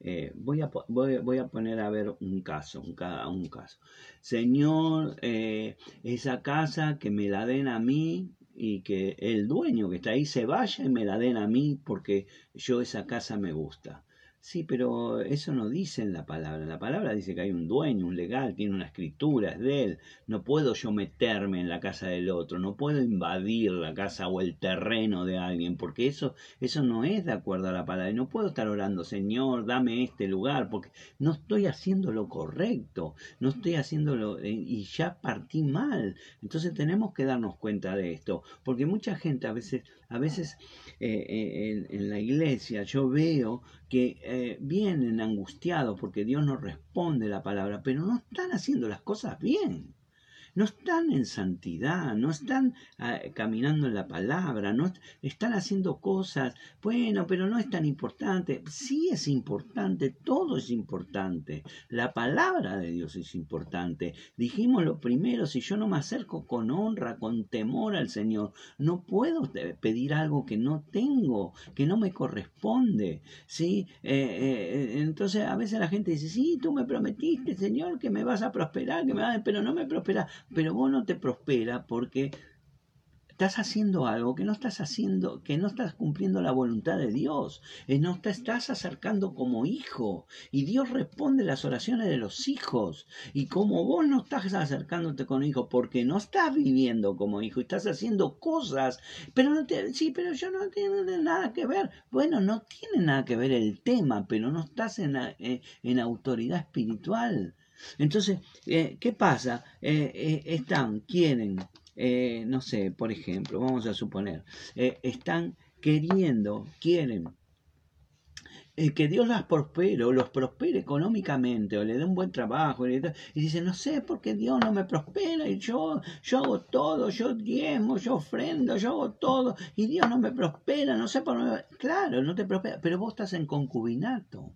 [0.00, 2.94] eh, voy, a, voy, a poner a ver un caso, un,
[3.28, 3.78] un caso.
[4.20, 9.96] Señor, eh, esa casa que me la den a mí, y que el dueño que
[9.96, 13.52] está ahí se vaya y me la den a mí porque yo esa casa me
[13.52, 14.04] gusta.
[14.50, 16.64] Sí, pero eso no dice en la palabra.
[16.64, 19.98] La palabra dice que hay un dueño, un legal, tiene una escritura, es de él.
[20.26, 24.40] No puedo yo meterme en la casa del otro, no puedo invadir la casa o
[24.40, 28.10] el terreno de alguien, porque eso, eso no es de acuerdo a la palabra.
[28.10, 33.16] Y no puedo estar orando, Señor, dame este lugar, porque no estoy haciendo lo correcto,
[33.40, 34.38] no estoy haciendo lo...
[34.38, 36.16] Eh, y ya partí mal.
[36.40, 40.56] Entonces tenemos que darnos cuenta de esto, porque mucha gente a veces, a veces
[41.00, 47.28] eh, eh, en la iglesia yo veo que eh, vienen angustiados porque Dios no responde
[47.28, 49.94] la palabra, pero no están haciendo las cosas bien
[50.58, 54.92] no están en santidad, no están ah, caminando en la palabra, no
[55.22, 58.64] están haciendo cosas, bueno, pero no es tan importante.
[58.68, 61.62] Sí es importante, todo es importante.
[61.88, 64.14] La palabra de Dios es importante.
[64.36, 69.04] Dijimos lo primero, si yo no me acerco con honra, con temor al Señor, no
[69.04, 69.42] puedo
[69.80, 73.22] pedir algo que no tengo, que no me corresponde.
[73.46, 73.86] ¿sí?
[74.02, 78.24] Eh, eh, entonces a veces la gente dice, sí, tú me prometiste, Señor, que me
[78.24, 81.86] vas a prosperar, que me vas pero no me prospera pero vos no te prospera
[81.86, 82.30] porque
[83.38, 87.62] estás haciendo algo que no estás haciendo, que no estás cumpliendo la voluntad de Dios,
[87.86, 93.06] eh, no te estás acercando como hijo y Dios responde las oraciones de los hijos
[93.32, 97.86] y como vos no estás acercándote con hijo porque no estás viviendo como hijo, estás
[97.86, 98.98] haciendo cosas,
[99.34, 103.24] pero no te, sí, pero yo no tiene nada que ver, bueno, no tiene nada
[103.24, 107.54] que ver el tema, pero no estás en, eh, en autoridad espiritual.
[107.98, 109.64] Entonces, eh, ¿qué pasa?
[109.80, 111.56] Eh, eh, están, quieren,
[112.46, 117.24] no sé, por ejemplo, vamos a suponer, están queriendo, quieren
[118.94, 123.02] que Dios las prospere o los prospere económicamente o le dé un buen trabajo y,
[123.34, 127.34] dice no sé por qué Dios no me prospera y yo yo hago todo yo
[127.34, 131.76] diezmo yo ofrendo yo hago todo y Dios no me prospera no sé por qué
[131.76, 134.52] claro no te prospera pero vos estás en concubinato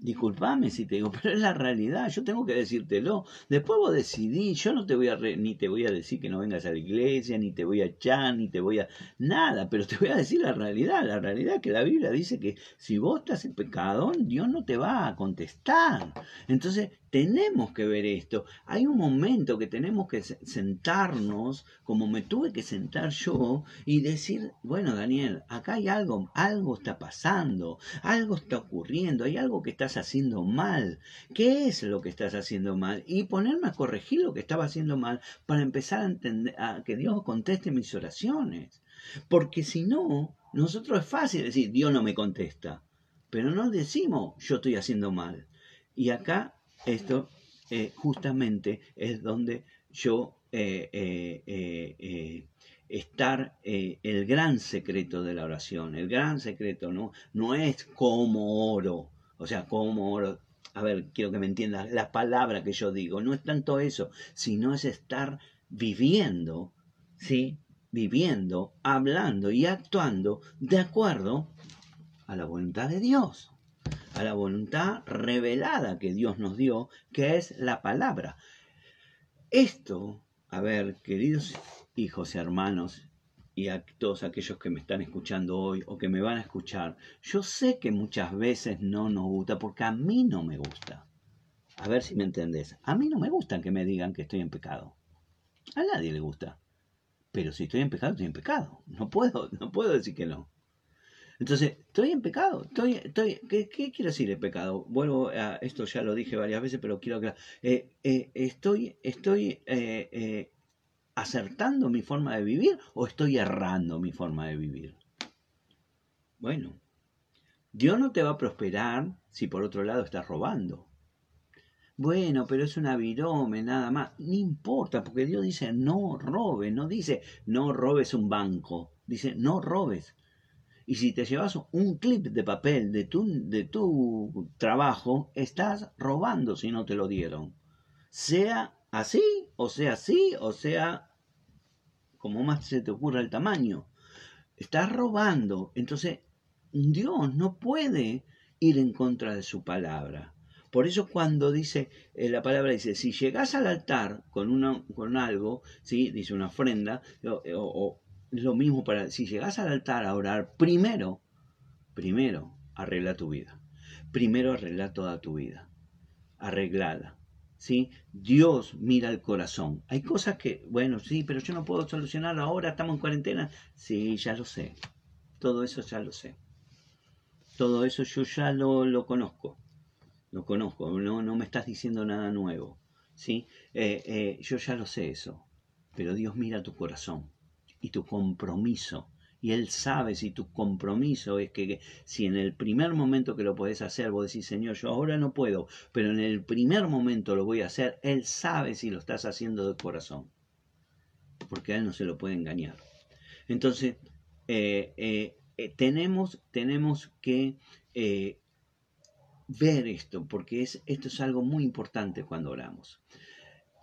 [0.00, 3.24] Disculpame si te digo, pero es la realidad, yo tengo que decírtelo.
[3.48, 6.38] Después vos decidí, yo no te voy a ni te voy a decir que no
[6.38, 9.86] vengas a la iglesia, ni te voy a echar, ni te voy a nada, pero
[9.86, 13.20] te voy a decir la realidad, la realidad que la Biblia dice que si vos
[13.20, 16.12] estás en pecado, Dios no te va a contestar.
[16.46, 18.44] Entonces, tenemos que ver esto.
[18.66, 24.52] Hay un momento que tenemos que sentarnos, como me tuve que sentar yo, y decir,
[24.62, 30.44] bueno, Daniel, acá hay algo, algo está pasando, algo está ocurriendo, hay algo que haciendo
[30.44, 30.98] mal.
[31.34, 33.04] ¿Qué es lo que estás haciendo mal?
[33.06, 36.96] Y ponerme a corregir lo que estaba haciendo mal para empezar a entender, a que
[36.96, 38.82] Dios conteste mis oraciones.
[39.28, 42.82] Porque si no, nosotros es fácil decir, Dios no me contesta.
[43.30, 45.46] Pero no decimos, yo estoy haciendo mal.
[45.94, 46.54] Y acá
[46.86, 47.28] esto
[47.70, 52.46] eh, justamente es donde yo eh, eh,
[52.88, 57.12] estar el gran secreto de la oración, el gran secreto, ¿no?
[57.34, 60.40] No es como oro, o sea, oro.
[60.74, 64.10] A ver, quiero que me entiendas la palabra que yo digo, no es tanto eso,
[64.34, 65.38] sino es estar
[65.70, 66.72] viviendo,
[67.16, 67.58] ¿sí?
[67.90, 71.48] Viviendo, hablando y actuando de acuerdo
[72.26, 73.50] a la voluntad de Dios
[74.18, 78.36] a la voluntad revelada que Dios nos dio, que es la palabra.
[79.50, 81.54] Esto, a ver, queridos
[81.94, 83.07] hijos y hermanos,
[83.58, 86.96] y a todos aquellos que me están escuchando hoy o que me van a escuchar,
[87.22, 91.08] yo sé que muchas veces no nos gusta porque a mí no me gusta.
[91.76, 92.76] A ver si me entendés.
[92.84, 94.94] A mí no me gusta que me digan que estoy en pecado.
[95.74, 96.60] A nadie le gusta.
[97.32, 98.84] Pero si estoy en pecado, estoy en pecado.
[98.86, 100.48] No puedo, no puedo decir que no.
[101.40, 102.64] Entonces, estoy en pecado.
[102.64, 104.84] Estoy, estoy, ¿qué, quiero decir el pecado?
[104.88, 107.38] Vuelvo a esto, ya lo dije varias veces, pero quiero aclarar.
[107.62, 110.52] Eh, eh, estoy estoy eh,
[111.20, 114.96] acertando mi forma de vivir o estoy errando mi forma de vivir.
[116.38, 116.80] Bueno,
[117.72, 120.86] Dios no te va a prosperar si por otro lado estás robando.
[121.96, 124.12] Bueno, pero es una virome, nada más.
[124.18, 129.60] No importa, porque Dios dice no robes, no dice no robes un banco, dice no
[129.60, 130.14] robes.
[130.86, 136.56] Y si te llevas un clip de papel de tu, de tu trabajo, estás robando
[136.56, 137.54] si no te lo dieron.
[138.10, 139.22] Sea así,
[139.56, 141.07] o sea así, o sea
[142.18, 143.86] como más se te ocurra el tamaño.
[144.56, 145.72] Estás robando.
[145.74, 146.20] Entonces,
[146.72, 148.24] Dios no puede
[148.60, 150.34] ir en contra de su palabra.
[150.70, 155.16] Por eso cuando dice, eh, la palabra dice, si llegas al altar con, una, con
[155.16, 156.10] algo, ¿sí?
[156.10, 158.00] dice una ofrenda, o,
[158.30, 161.22] lo mismo para, si llegas al altar a orar, primero,
[161.94, 163.58] primero arregla tu vida.
[164.12, 165.68] Primero arregla toda tu vida.
[166.38, 167.17] Arreglada.
[167.58, 167.90] ¿Sí?
[168.12, 169.84] Dios mira el corazón.
[169.88, 173.50] Hay cosas que, bueno, sí, pero yo no puedo solucionar ahora, estamos en cuarentena.
[173.74, 174.76] Sí, ya lo sé.
[175.40, 176.36] Todo eso ya lo sé.
[177.56, 179.58] todo eso yo ya lo, lo conozco,
[180.30, 182.78] lo conozco, no, no me estás diciendo nada nuevo,
[183.14, 183.48] ¿sí?
[183.74, 185.44] Eh, eh, yo ya lo sé eso,
[185.96, 187.30] pero Dios mira tu corazón
[187.80, 189.10] y tu compromiso.
[189.40, 193.54] Y Él sabe si tu compromiso es que, si en el primer momento que lo
[193.54, 197.44] podés hacer, vos decís, Señor, yo ahora no puedo, pero en el primer momento lo
[197.44, 200.30] voy a hacer, Él sabe si lo estás haciendo de corazón.
[201.48, 202.76] Porque Él no se lo puede engañar.
[203.46, 203.96] Entonces,
[204.48, 205.36] eh,
[205.76, 207.56] tenemos, tenemos que
[209.48, 213.00] ver esto, porque es, esto es algo muy importante cuando oramos.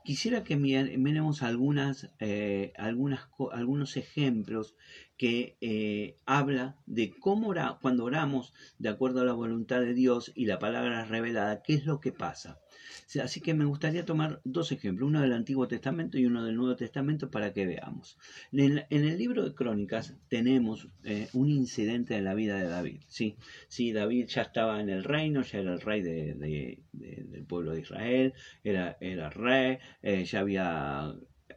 [0.04, 4.76] Quisiera que miremos algunas, eh, algunos ejemplos
[5.18, 10.46] que eh, habla de cómo cuando oramos de acuerdo a la voluntad de Dios y
[10.46, 12.60] la palabra revelada, qué es lo que pasa.
[13.22, 16.76] Así que me gustaría tomar dos ejemplos, uno del Antiguo Testamento y uno del Nuevo
[16.76, 18.18] Testamento para que veamos.
[18.52, 23.02] En el, libro de Crónicas tenemos eh, un incidente en la vida de David.
[23.08, 27.82] Sí, sí, David ya estaba en el reino, ya era el rey del pueblo de
[27.82, 31.16] Israel, era, era rey, eh, ya había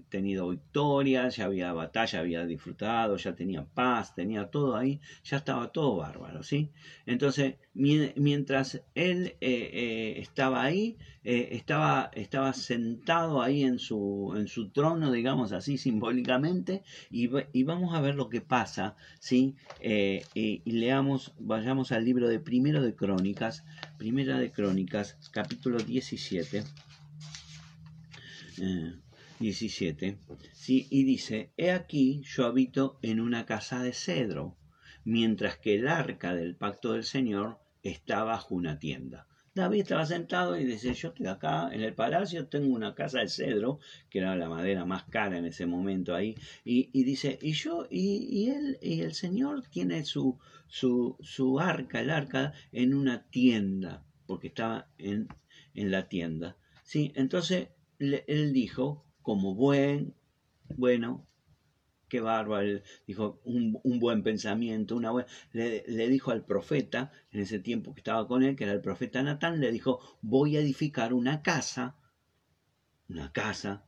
[0.09, 5.69] tenido victorias, ya había batalla, había disfrutado, ya tenía paz, tenía todo ahí, ya estaba
[5.73, 6.71] todo bárbaro, ¿sí?
[7.07, 14.49] Entonces, mientras él eh, eh, estaba ahí, eh, estaba, estaba sentado ahí en su, en
[14.49, 19.57] su trono, digamos así, simbólicamente, y, y vamos a ver lo que pasa, ¿sí?
[19.83, 23.65] Y, leamos, vayamos al libro de Primero de Crónicas,
[23.99, 26.65] Primera de Crónicas, capítulo 17.
[29.41, 30.19] 17,
[30.53, 30.87] ¿sí?
[30.91, 34.57] y dice, He aquí yo habito en una casa de cedro,
[35.05, 39.27] mientras que el arca del pacto del Señor está bajo una tienda.
[39.55, 43.29] David estaba sentado y dice, yo estoy acá en el palacio, tengo una casa de
[43.29, 47.87] cedro, que era la madera más cara en ese momento ahí, y, dice, y yo,
[47.91, 54.05] y, él, y el Señor tiene su, su, su arca, el arca, en una tienda,
[54.27, 55.27] porque estaba en,
[55.75, 56.57] en la tienda.
[56.85, 57.13] ¿sí?
[57.17, 60.15] Entonces él dijo, como buen,
[60.75, 61.27] bueno,
[62.09, 67.93] qué bárbaro, dijo un, buen pensamiento, una buena, le, dijo al profeta, en ese tiempo
[67.93, 71.43] que estaba con él, que era el profeta Natán, le dijo, voy a edificar una
[71.43, 71.95] casa,
[73.11, 73.85] una casa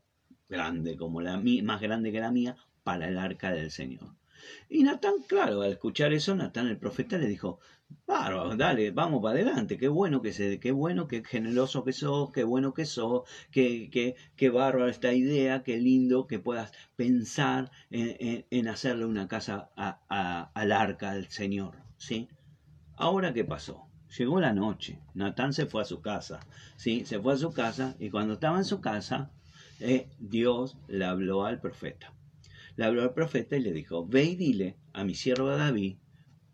[0.47, 4.20] grande como la mía, más grande que la mía, para el arca del Señor.
[4.69, 7.61] Y Natán, claro, al escuchar eso, Natán el profeta le dijo,
[8.07, 12.31] Bárbaro, dale, vamos para adelante, qué bueno que se, qué bueno, qué generoso que sos,
[12.33, 17.71] qué bueno que sos, qué, qué, qué bárbaro esta idea, qué lindo que puedas pensar
[17.91, 22.29] en, hacerle una casa a, al arca del Señor, ¿sí?
[22.97, 23.87] Ahora, ¿qué pasó?
[24.19, 26.41] Llegó la noche, Natán se fue a su casa,
[26.77, 27.05] ¿sí?
[27.05, 29.31] Se fue a su casa y cuando estaba en su casa,
[29.79, 32.13] eh, Dios le habló al profeta.
[32.81, 35.99] Le habló al profeta y le dijo, ve y dile a mi siervo David,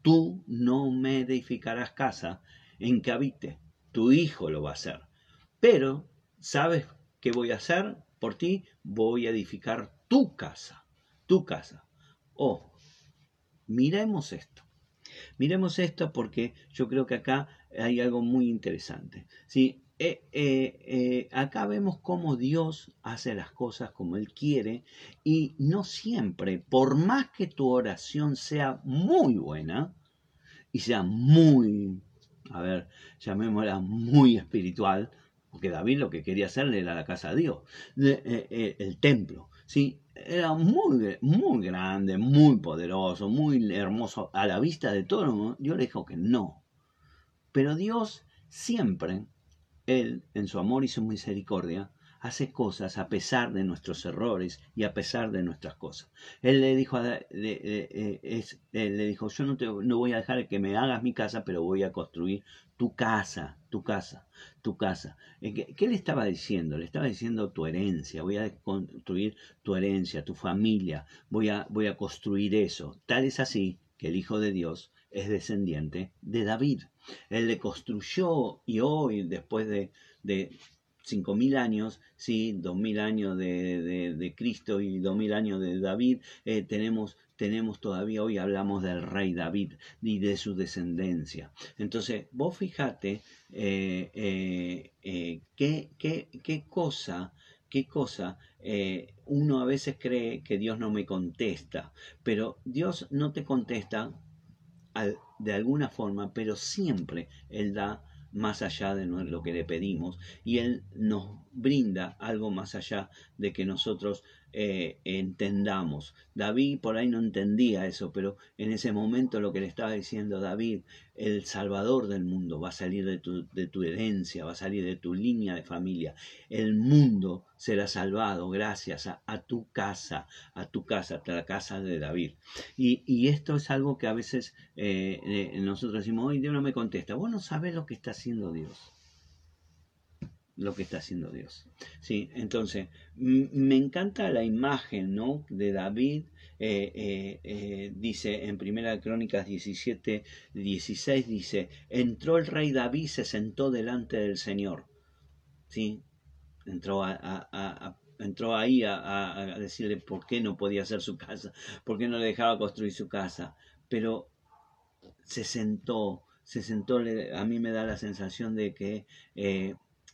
[0.02, 2.42] tú no me edificarás casa
[2.80, 3.60] en que habite,
[3.92, 5.02] tu hijo lo va a hacer.
[5.60, 6.10] Pero,
[6.40, 6.88] ¿sabes
[7.20, 8.64] qué voy a hacer por ti?
[8.82, 10.84] Voy a edificar tu casa,
[11.26, 11.86] tu casa.
[12.34, 12.72] Oh,
[13.68, 14.64] miremos esto.
[15.38, 17.46] Miremos esto porque yo creo que acá
[17.78, 19.28] hay algo muy interesante.
[19.46, 19.85] ¿sí?
[19.98, 24.84] Eh, eh, eh, acá vemos cómo Dios hace las cosas como Él quiere
[25.24, 29.94] y no siempre, por más que tu oración sea muy buena
[30.70, 32.02] y sea muy,
[32.50, 32.88] a ver,
[33.20, 35.10] llamémosla muy espiritual,
[35.50, 37.62] porque David lo que quería hacerle era la casa de Dios,
[37.96, 40.02] el templo, ¿sí?
[40.14, 45.56] Era muy, muy grande, muy poderoso, muy hermoso a la vista de todo el mundo.
[45.58, 46.62] Yo le dijo que no.
[47.52, 49.26] Pero Dios siempre
[49.86, 54.82] él, en su amor y su misericordia, hace cosas a pesar de nuestros errores y
[54.84, 56.10] a pesar de nuestras cosas.
[56.42, 57.26] Él le dijo, eh,
[58.72, 61.62] le dijo yo no, te, no voy a dejar que me hagas mi casa, pero
[61.62, 62.42] voy a construir
[62.76, 64.26] tu casa, tu casa,
[64.62, 65.16] tu casa.
[65.40, 66.78] Eh, ¿Qué, ¿Qué, le estaba diciendo?
[66.78, 71.86] Le estaba diciendo tu herencia, voy a construir tu herencia, tu familia, voy a, voy
[71.86, 73.00] a construir eso.
[73.06, 76.82] Tal es así que el Hijo de Dios es descendiente de David.
[77.30, 79.90] Él le construyó y hoy, después de,
[80.22, 80.50] de
[81.06, 82.58] 5.000 años, ¿sí?
[82.60, 88.38] 2.000 años de, de, Cristo y 2.000 años de David, eh, tenemos, tenemos todavía, hoy
[88.38, 91.52] hablamos del rey David y de su descendencia.
[91.78, 94.10] Entonces, vos fijate eh,
[95.02, 97.32] eh, qué, qué, qué, cosa,
[97.68, 98.38] qué cosa
[99.26, 101.92] uno a veces cree que Dios no me contesta,
[102.24, 104.12] pero Dios no te contesta
[105.38, 110.58] de alguna forma, pero siempre Él da más allá de lo que le pedimos y
[110.58, 114.22] Él nos, brinda algo más allá de que nosotros
[114.58, 116.14] eh, entendamos.
[116.34, 120.40] David por ahí no entendía eso, pero en ese momento lo que le estaba diciendo
[120.40, 120.80] David,
[121.14, 124.82] el Salvador del mundo va a salir de tu, de tu herencia, va a salir
[124.82, 126.14] de tu línea de familia.
[126.48, 131.98] El mundo será salvado gracias a, tu casa, a tu casa, a la casa de
[131.98, 132.32] David.
[132.78, 136.72] Y, esto es algo que a veces eh, eh, nosotros decimos, hoy Dios no me
[136.72, 137.14] contesta.
[137.14, 138.95] Vos no sabés lo que está haciendo Dios
[140.56, 141.66] lo que está haciendo Dios.
[142.00, 145.44] Sí, entonces, me encanta la imagen ¿no?
[145.50, 146.24] de David,
[146.58, 153.24] eh, eh, eh, dice en Primera Crónicas 17, 16, dice, entró el rey David, se
[153.24, 154.86] sentó delante del Señor.
[155.68, 156.02] ¿Sí?
[156.64, 161.52] Entró, a, entró ahí a, decirle por qué no podía hacer su casa,
[161.84, 163.54] por qué no le dejaba construir su casa,
[163.88, 164.28] pero
[165.22, 169.06] se sentó, se sentó, a mí me da la sensación de que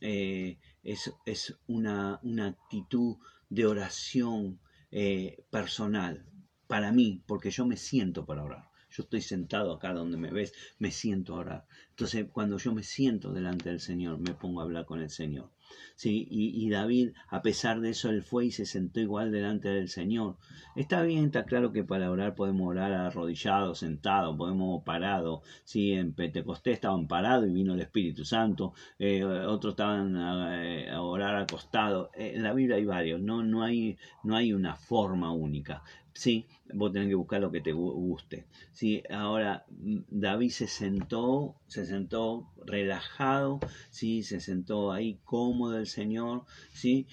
[0.03, 3.17] es, es una, una, actitud
[3.49, 4.59] de oración
[4.91, 6.25] eh, personal
[6.67, 8.69] para mí, porque yo me siento para orar.
[8.89, 11.67] Yo estoy sentado acá donde me ves, me siento a orar.
[11.93, 15.51] Entonces, cuando yo me siento delante del Señor, me pongo a hablar con el Señor.
[15.95, 16.27] ¿sí?
[16.27, 20.37] Y, David, a pesar de eso, él fue y se sentó igual delante del Señor.
[20.75, 25.43] Está bien, está claro que para orar podemos orar arrodillado, sentado, podemos parado.
[25.65, 25.93] ¿sí?
[25.93, 30.15] En Pentecostés estaban parados y vino el Espíritu Santo, eh, otros estaban
[30.63, 32.09] eh, a, orar acostado.
[32.15, 35.83] Eh, en la Biblia hay varios, no, no, hay, no hay una forma única.
[36.15, 38.45] Sí, vos tenés que buscar lo que te guste.
[38.71, 43.59] Sí, ahora mm, David se sentó, se sentó relajado,
[43.89, 47.07] sí, se sentó ahí cómodo del Señor, sí.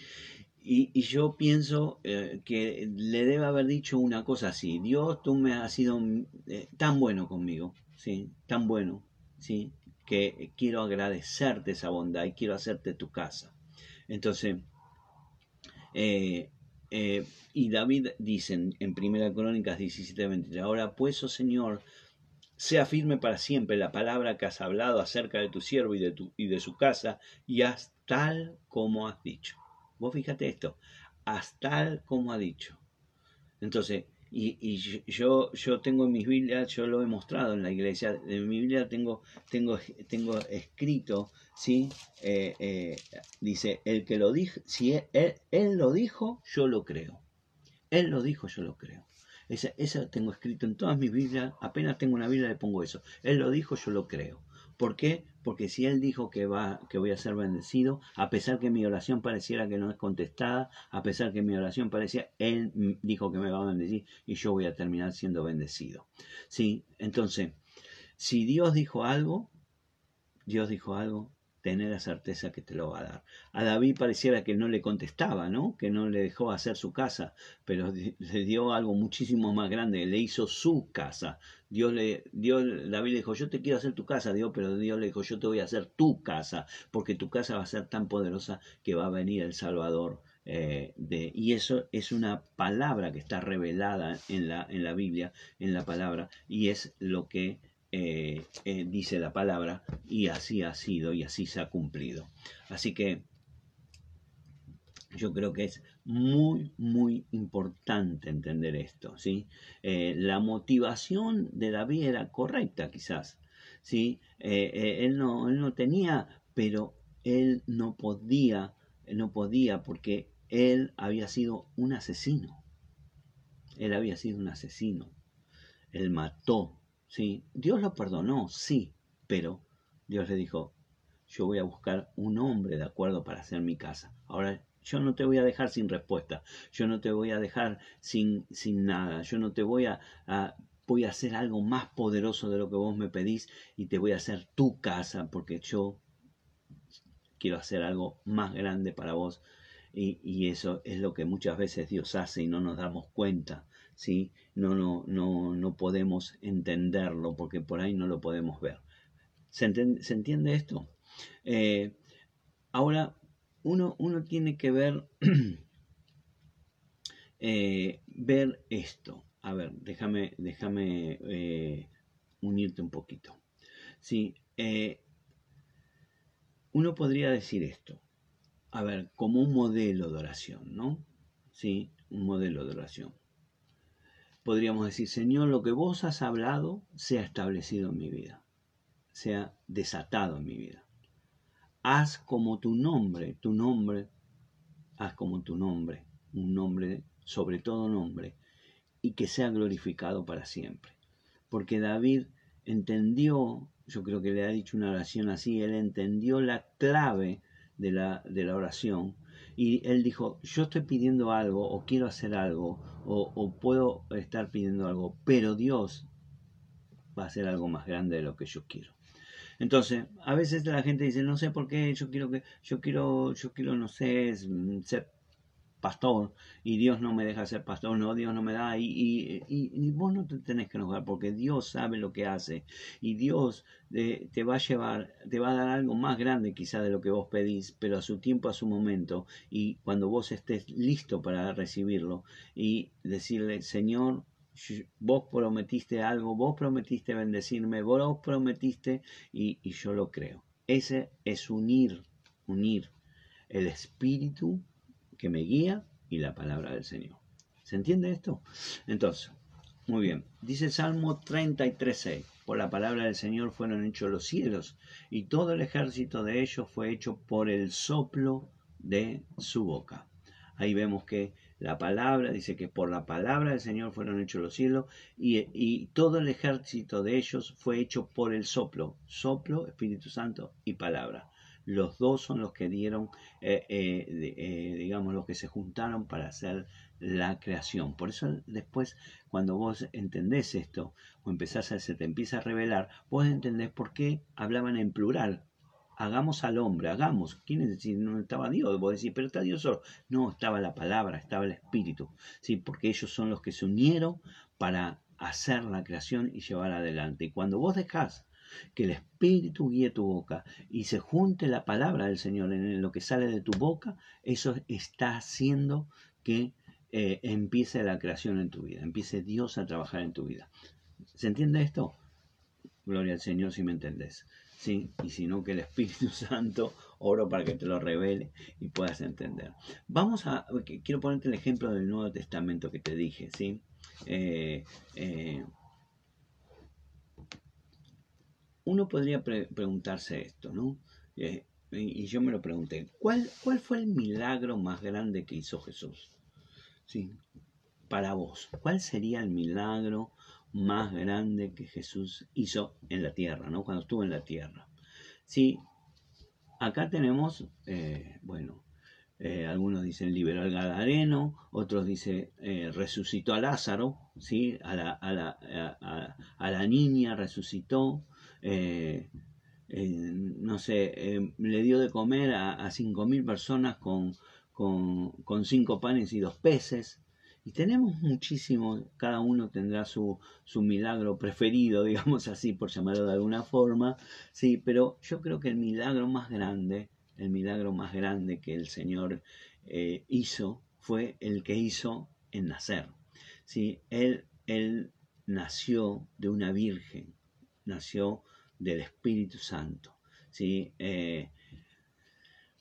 [0.62, 5.54] Y, yo pienso eh, que le debe haber dicho una cosa así, Dios, tú me
[5.54, 5.98] has sido
[6.46, 9.02] eh, tan bueno conmigo, sí, tan bueno,
[9.38, 9.72] sí,
[10.04, 13.54] que quiero agradecerte esa bondad y quiero hacerte tu casa.
[14.08, 14.56] Entonces,
[15.94, 16.50] eh,
[17.54, 21.80] y David dice en, Primera Crónicas 17:23, ahora pues, oh Señor,
[22.60, 26.12] sea firme para siempre la palabra que has hablado acerca de tu siervo y de,
[26.12, 29.56] tu, y de su casa, y haz tal como has dicho.
[29.98, 30.76] Vos fíjate esto,
[31.24, 32.78] haz tal como ha dicho.
[33.62, 38.20] Entonces, y, yo, yo tengo en mis Biblias, yo lo he mostrado en la iglesia,
[38.28, 41.88] en mi Biblia tengo, tengo, tengo escrito, ¿sí?
[42.22, 42.96] Eh, eh,
[43.40, 47.22] dice, el que lo dijo, si él, él, lo dijo, yo lo creo.
[47.88, 49.06] Él lo dijo, yo lo creo.
[49.50, 53.02] Eso tengo escrito en todas mis Biblias, apenas tengo una Biblia le pongo eso.
[53.24, 54.40] Él lo dijo, yo lo creo.
[54.76, 55.26] ¿Por qué?
[55.42, 58.86] Porque si Él dijo que, va, que voy a ser bendecido, a pesar que mi
[58.86, 62.70] oración pareciera que no es contestada, a pesar que mi oración parecía, Él
[63.02, 66.06] dijo que me va a bendecir y yo voy a terminar siendo bendecido.
[66.48, 67.52] Sí, entonces,
[68.16, 69.50] si Dios dijo algo,
[70.46, 71.30] Dios dijo algo,
[71.62, 73.24] tener la certeza que te lo va a dar.
[73.52, 75.76] A David pareciera que no le contestaba, ¿no?
[75.76, 77.34] Que no le dejó hacer su casa,
[77.64, 81.38] pero le dio algo muchísimo más grande, le hizo su casa.
[81.68, 85.06] Dios le, David le dijo, yo te quiero hacer tu casa, Dios, pero Dios le
[85.06, 88.08] dijo, yo te voy a hacer tu casa, porque tu casa va a ser tan
[88.08, 90.22] poderosa que va a venir el Salvador.
[90.46, 95.32] Eh, de, y eso es una palabra que está revelada en la, en la Biblia,
[95.58, 97.58] en la palabra, y es lo que
[97.92, 102.30] eh, eh, dice la palabra, y así ha sido y así se ha cumplido.
[102.68, 103.22] Así que
[105.16, 109.18] yo creo que es muy, muy importante entender esto.
[109.18, 109.48] ¿sí?
[109.82, 113.38] Eh, la motivación de David era correcta, quizás.
[113.82, 114.20] ¿sí?
[114.38, 118.72] él, no, él no tenía, pero él no podía,
[119.12, 122.62] no podía porque él había sido un asesino.
[123.78, 125.10] Él había sido un asesino.
[125.92, 126.79] Él mató
[127.14, 128.94] Sí, Dios lo perdonó, sí,
[129.26, 129.60] pero
[130.06, 130.72] Dios le dijo,
[131.26, 134.14] yo voy a buscar un hombre de acuerdo para hacer mi casa.
[134.26, 136.42] Ahora, yo no te voy a dejar sin respuesta,
[136.72, 140.00] yo no te voy a dejar sin, sin nada, yo no te voy a,
[140.86, 144.12] voy a hacer algo más poderoso de lo que vos me pedís y te voy
[144.12, 145.98] a hacer tu casa porque yo
[147.38, 149.42] quiero hacer algo más grande para vos
[149.92, 153.66] y, y eso es lo que muchas veces Dios hace y no nos damos cuenta.
[154.00, 154.32] ¿Sí?
[154.54, 158.80] No, no, no, no podemos entenderlo porque por ahí no lo podemos ver.
[159.50, 160.88] ¿Se, entiende, esto?
[161.44, 161.92] Eh,
[162.72, 163.14] ahora,
[163.62, 165.06] uno, uno, tiene que ver,
[167.40, 169.22] eh, ver esto.
[169.42, 171.86] A ver, déjame, déjame eh,
[172.40, 173.38] unirte un poquito.
[173.98, 174.34] Sí,
[176.72, 178.00] uno podría decir esto.
[178.70, 181.04] A ver, como un modelo de oración, ¿no?
[181.50, 183.19] Sí, un modelo de oración
[184.42, 188.42] podríamos decir, Señor, lo que vos has hablado sea establecido en mi vida,
[189.12, 190.84] sea desatado en mi vida.
[191.82, 194.08] Haz como tu nombre, tu nombre
[195.00, 198.34] haz como tu nombre, un nombre sobre todo nombre,
[199.00, 200.92] y que sea glorificado para siempre.
[201.48, 202.26] Porque David
[202.66, 207.40] entendió, yo creo que le ha dicho una oración así, él entendió la clave
[207.78, 209.16] de la, de la oración
[209.56, 214.50] y él dijo, yo estoy pidiendo algo o quiero hacer algo o, o, puedo estar
[214.50, 216.06] pidiendo algo, pero Dios
[217.18, 218.92] va a hacer algo más grande de lo que yo quiero.
[219.58, 223.34] Entonces, a veces la gente dice, no sé por qué, yo quiero que, yo quiero,
[223.34, 224.34] yo quiero, no sé,
[224.84, 225.08] ser
[225.80, 229.44] pastor y Dios no me deja ser pastor, no, Dios no me da y, y,
[229.48, 232.64] y, vos no te tenés que enojar porque Dios sabe lo que hace
[233.00, 236.82] y Dios te, te va a llevar, te va a dar algo más grande quizá
[236.82, 240.32] de lo que vos pedís, pero a su tiempo, a su momento y cuando vos
[240.32, 242.24] estés listo para recibirlo
[242.54, 244.24] y decirle, Señor,
[244.98, 249.02] vos prometiste algo, vos prometiste bendecirme, vos prometiste
[249.32, 250.44] y, y yo lo creo.
[250.66, 252.02] Ese es unir,
[252.46, 252.90] unir
[253.48, 254.62] el espíritu
[255.20, 257.18] que me guía y la palabra del Señor.
[257.62, 258.40] ¿Se entiende esto?
[258.86, 259.30] Entonces,
[259.86, 260.24] muy bien.
[260.40, 262.24] Dice el Salmo 33.6.
[262.46, 264.76] Por la palabra del Señor fueron hechos los cielos
[265.10, 268.48] y todo el ejército de ellos fue hecho por el soplo
[268.78, 270.06] de su boca.
[270.56, 274.54] Ahí vemos que la palabra, dice que por la palabra del Señor fueron hechos los
[274.54, 274.86] cielos
[275.18, 280.54] y, y, todo el ejército de ellos fue hecho por el soplo, soplo, Espíritu Santo
[280.64, 281.30] y palabra
[281.64, 286.28] los dos son los que dieron, eh, eh, eh, digamos, los que se juntaron para
[286.28, 286.66] hacer
[286.98, 287.96] la creación.
[287.96, 288.96] Por eso después,
[289.28, 293.92] cuando vos entendés esto, o empezás a, se te empieza a revelar, vos entendés por
[293.92, 295.44] qué hablaban en plural.
[295.96, 297.42] Hagamos al hombre, hagamos.
[297.44, 297.98] ¿Quién es decir?
[297.98, 299.82] No estaba Dios, vos decís, pero está Dios solo.
[300.08, 302.08] No, estaba la palabra, estaba el espíritu.
[302.40, 304.20] Sí, porque ellos son los que se unieron
[304.56, 307.26] para hacer la creación y llevar adelante.
[307.26, 308.24] Y cuando vos dejás
[308.74, 312.92] que el Espíritu guíe tu boca y se junte la palabra del Señor en lo
[312.92, 315.88] que sale de tu boca, eso está haciendo
[316.22, 316.52] que
[316.92, 320.50] eh, empiece la creación en tu vida, empiece Dios a trabajar en tu vida.
[321.14, 321.96] ¿Se entiende esto?
[322.84, 324.26] Gloria al Señor si me entendés.
[324.60, 324.90] ¿sí?
[325.02, 328.30] Y si no, que el Espíritu Santo oro para que te lo revele
[328.60, 329.52] y puedas entender.
[329.88, 330.46] Vamos a,
[330.84, 333.60] quiero ponerte el ejemplo del Nuevo Testamento que te dije, ¿sí?
[334.06, 334.64] Eh,
[334.96, 335.44] eh,
[338.64, 340.78] uno podría preguntarse esto, ¿no?
[341.16, 345.60] Eh, y yo me lo pregunté, ¿cuál, ¿cuál fue el milagro más grande que hizo
[345.60, 346.10] Jesús?
[346.86, 347.12] Sí,
[347.88, 350.10] para vos, ¿cuál sería el milagro
[350.52, 353.62] más grande que Jesús hizo en la tierra, ¿no?
[353.62, 354.66] Cuando estuvo en la tierra.
[355.26, 355.58] Sí,
[356.58, 358.64] acá tenemos, eh, bueno,
[359.20, 362.30] eh, algunos dicen liberó al Gadareno, otros dicen
[362.72, 364.58] resucitó a Lázaro, ¿sí?
[364.64, 368.04] a, la, a, la, a la niña resucitó,
[368.42, 369.08] eh,
[369.68, 374.16] eh, no sé, eh, le dio de comer a, a 5.000 personas con,
[374.52, 377.00] con, con, cinco panes y dos peces.
[377.44, 383.12] Y tenemos muchísimo, cada uno tendrá su, su milagro preferido, digamos así, por llamarlo de
[383.14, 383.96] alguna forma,
[384.32, 388.66] sí, pero yo creo que el milagro más grande, el milagro más grande que el
[388.66, 389.22] Señor
[390.08, 392.88] hizo fue el que hizo en nacer.
[393.44, 393.80] ¿sí?
[393.90, 394.92] Él, él
[395.26, 397.14] nació de una virgen,
[397.64, 398.24] nació
[398.60, 399.96] del Espíritu Santo.
[400.30, 400.72] ¿sí?
[400.78, 401.30] Eh,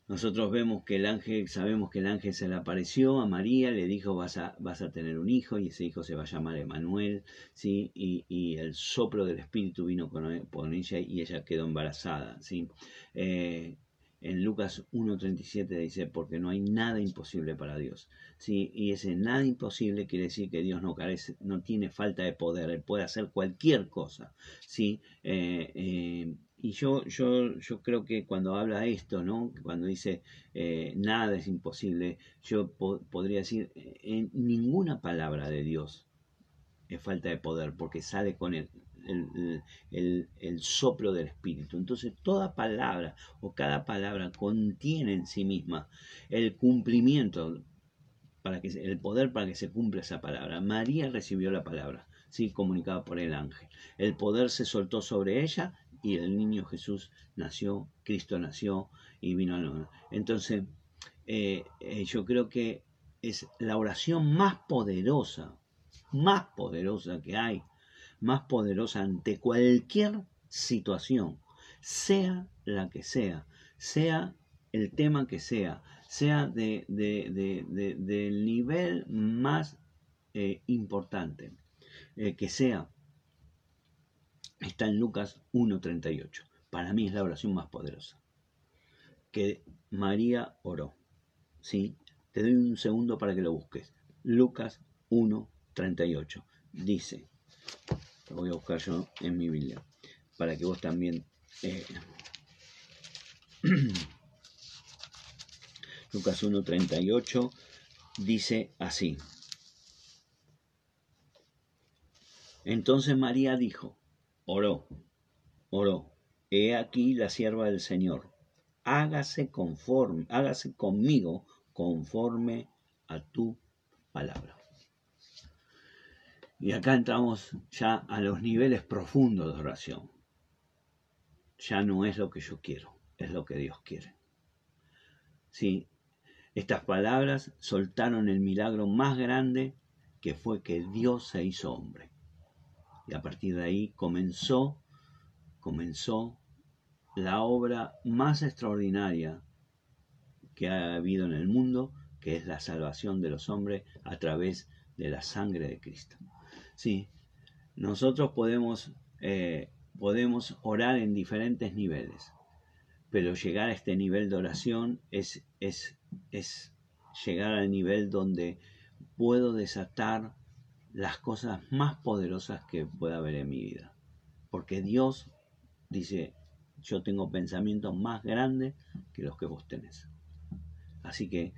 [0.08, 3.86] nosotros vemos que el ángel, sabemos que el ángel se le apareció a María, le
[3.86, 6.58] dijo vas a, vas a tener un hijo y ese hijo se va a llamar
[6.58, 7.24] Emanuel,
[7.54, 7.92] ¿sí?
[7.94, 12.42] y, el soplo del Espíritu vino con, ella y ella quedó embarazada.
[12.42, 12.68] ¿sí?
[13.14, 13.78] Eh,
[14.22, 18.10] en Lucas 1.37 dice, porque no hay nada imposible para Dios.
[18.38, 18.72] ¿sí?
[18.74, 22.70] Y ese nada imposible quiere decir que Dios no carece, no tiene falta de poder,
[22.70, 24.34] Él puede hacer cualquier cosa.
[24.60, 25.02] ¿sí?
[25.24, 29.54] Eh, eh, y yo, yo, yo creo que cuando habla esto, ¿no?
[29.64, 30.22] cuando dice
[30.54, 36.06] eh, nada es imposible, yo podría decir, en ninguna palabra de Dios
[36.90, 38.68] es falta de poder, porque sale con él
[39.10, 41.78] el, soplo del Espíritu.
[41.78, 45.88] Entonces toda palabra o cada palabra contiene en sí misma
[46.30, 47.64] el cumplimiento,
[48.42, 50.62] para que, el poder para que se cumpla esa palabra.
[50.62, 52.52] María recibió la palabra, ¿sí?
[52.52, 53.68] comunicada por el ángel.
[53.98, 58.90] El poder se soltó sobre ella y el niño Jesús nació, Cristo nació
[59.20, 60.64] y vino a la Entonces,
[61.26, 62.84] eh, eh, yo creo que
[63.22, 65.58] es la oración más poderosa,
[66.12, 67.64] más poderosa que hay
[68.20, 71.40] más poderosa ante cualquier situación,
[71.82, 73.46] sea la que sea,
[73.78, 74.36] sea
[74.72, 79.78] el tema que sea, sea de, del nivel más
[80.34, 81.52] eh, importante
[82.16, 82.90] eh, que sea,
[84.60, 86.44] está en Lucas 1.38.
[86.70, 88.20] Para mí es la oración más poderosa.
[89.32, 90.96] Que María oró.
[91.62, 91.96] ¿sí?
[92.32, 93.94] te doy un segundo para que lo busques.
[94.24, 96.46] Lucas 1, 38.
[96.74, 97.26] Dice,
[98.30, 99.84] lo voy a buscar yo en mi Biblia,
[100.38, 101.26] para que vos también...
[101.64, 101.86] Eh,
[106.14, 107.52] Lucas 1, 38
[108.18, 109.18] dice así.
[112.64, 113.98] Entonces María dijo,
[114.46, 114.88] oró,
[115.70, 116.12] oró,
[116.50, 118.34] he aquí la sierva del Señor,
[118.84, 122.70] hágase conforme, hágase conmigo conforme
[123.08, 123.58] a tu
[124.12, 124.59] palabra.
[126.62, 130.12] Y acá entramos ya a los niveles profundos de oración.
[131.58, 134.14] Ya no es lo que yo quiero, es lo que Dios quiere.
[135.52, 135.88] Sí,
[136.56, 139.78] estas palabras soltaron el milagro más grande
[140.20, 142.12] que fue que Dios se hizo hombre.
[143.08, 144.82] Y a partir de ahí comenzó,
[145.62, 146.38] comenzó
[147.16, 149.42] la obra más extraordinaria
[150.56, 154.70] que ha habido en el mundo, que es la salvación de los hombres a través
[154.98, 156.18] de la sangre de Cristo.
[156.80, 157.10] Sí,
[157.76, 159.70] nosotros podemos, eh,
[160.00, 162.32] podemos orar en diferentes niveles,
[163.10, 165.98] pero llegar a este nivel de oración es, es,
[166.32, 166.74] es
[167.26, 168.60] llegar al nivel donde
[169.18, 170.34] puedo desatar
[170.94, 173.94] las cosas más poderosas que pueda haber en mi vida.
[174.50, 175.30] Porque Dios
[175.90, 176.34] dice,
[176.78, 178.74] yo tengo pensamientos más grandes
[179.12, 180.08] que los que vos tenés.
[181.04, 181.52] Así que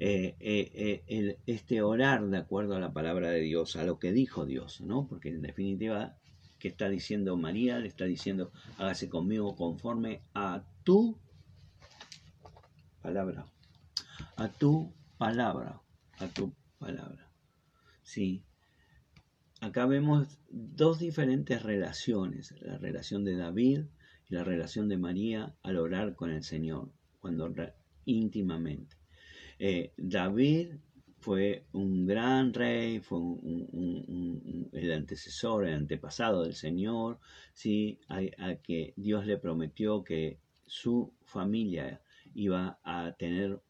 [0.00, 4.12] eh, eh, eh, este orar de acuerdo a la palabra de Dios, a lo que
[4.12, 5.08] dijo Dios, ¿no?
[5.08, 6.16] Porque en definitiva,
[6.60, 7.80] ¿qué está diciendo María?
[7.80, 11.18] Le está diciendo, hágase conmigo conforme a tu
[13.02, 13.46] palabra,
[14.36, 15.82] a tu palabra,
[16.18, 17.32] a tu palabra.
[18.02, 18.44] Sí.
[19.60, 23.86] Acá vemos dos diferentes relaciones, la relación de David
[24.28, 27.52] y la relación de María al orar con el Señor, cuando
[28.04, 28.97] íntimamente.
[29.58, 30.74] Eh, David
[31.18, 33.18] fue un gran rey, fue
[34.72, 37.18] el antecesor, el antepasado del Señor,
[37.52, 37.98] ¿sí?
[38.08, 42.02] a, que Dios le prometió que su familia
[42.34, 43.60] iba a tener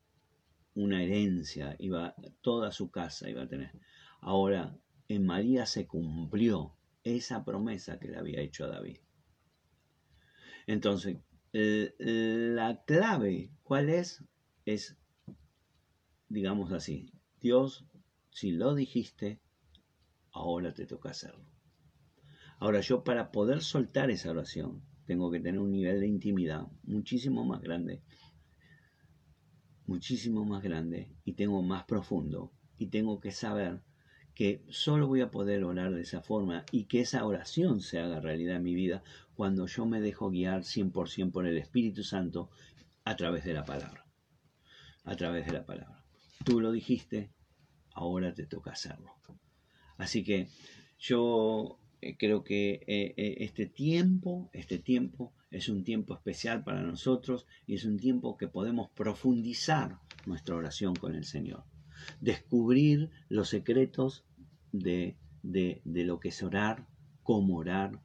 [0.74, 3.72] una herencia, iba toda su casa iba a tener.
[4.20, 4.76] Ahora,
[5.08, 8.98] en María se cumplió esa promesa que le había hecho a David.
[10.66, 11.16] Entonces,
[11.52, 14.22] la clave, ¿cuál es?
[14.66, 14.97] Es
[16.28, 17.10] digamos así,
[17.40, 17.84] Dios,
[18.30, 19.40] si lo dijiste,
[20.32, 21.44] ahora te toca hacerlo.
[22.58, 27.44] Ahora yo para poder soltar esa oración, tengo que tener un nivel de intimidad muchísimo
[27.44, 28.02] más grande,
[29.86, 33.80] muchísimo más grande y tengo más profundo y tengo que saber
[34.34, 38.20] que solo voy a poder orar de esa forma y que esa oración se haga
[38.20, 39.02] realidad en mi vida
[39.34, 42.50] cuando yo me dejo guiar 100% por el Espíritu Santo
[43.04, 44.04] a través de la palabra.
[45.04, 45.97] A través de la palabra
[46.44, 47.30] tú lo dijiste,
[47.92, 49.12] ahora te toca hacerlo.
[49.96, 50.48] Así que
[50.98, 56.82] yo eh, creo que eh, eh, este tiempo, este tiempo es un tiempo especial para
[56.82, 61.64] nosotros y es un tiempo que podemos profundizar nuestra oración con el Señor.
[62.20, 64.24] Descubrir los secretos
[64.70, 66.86] de, de, lo que es orar,
[67.24, 68.00] cómo orar,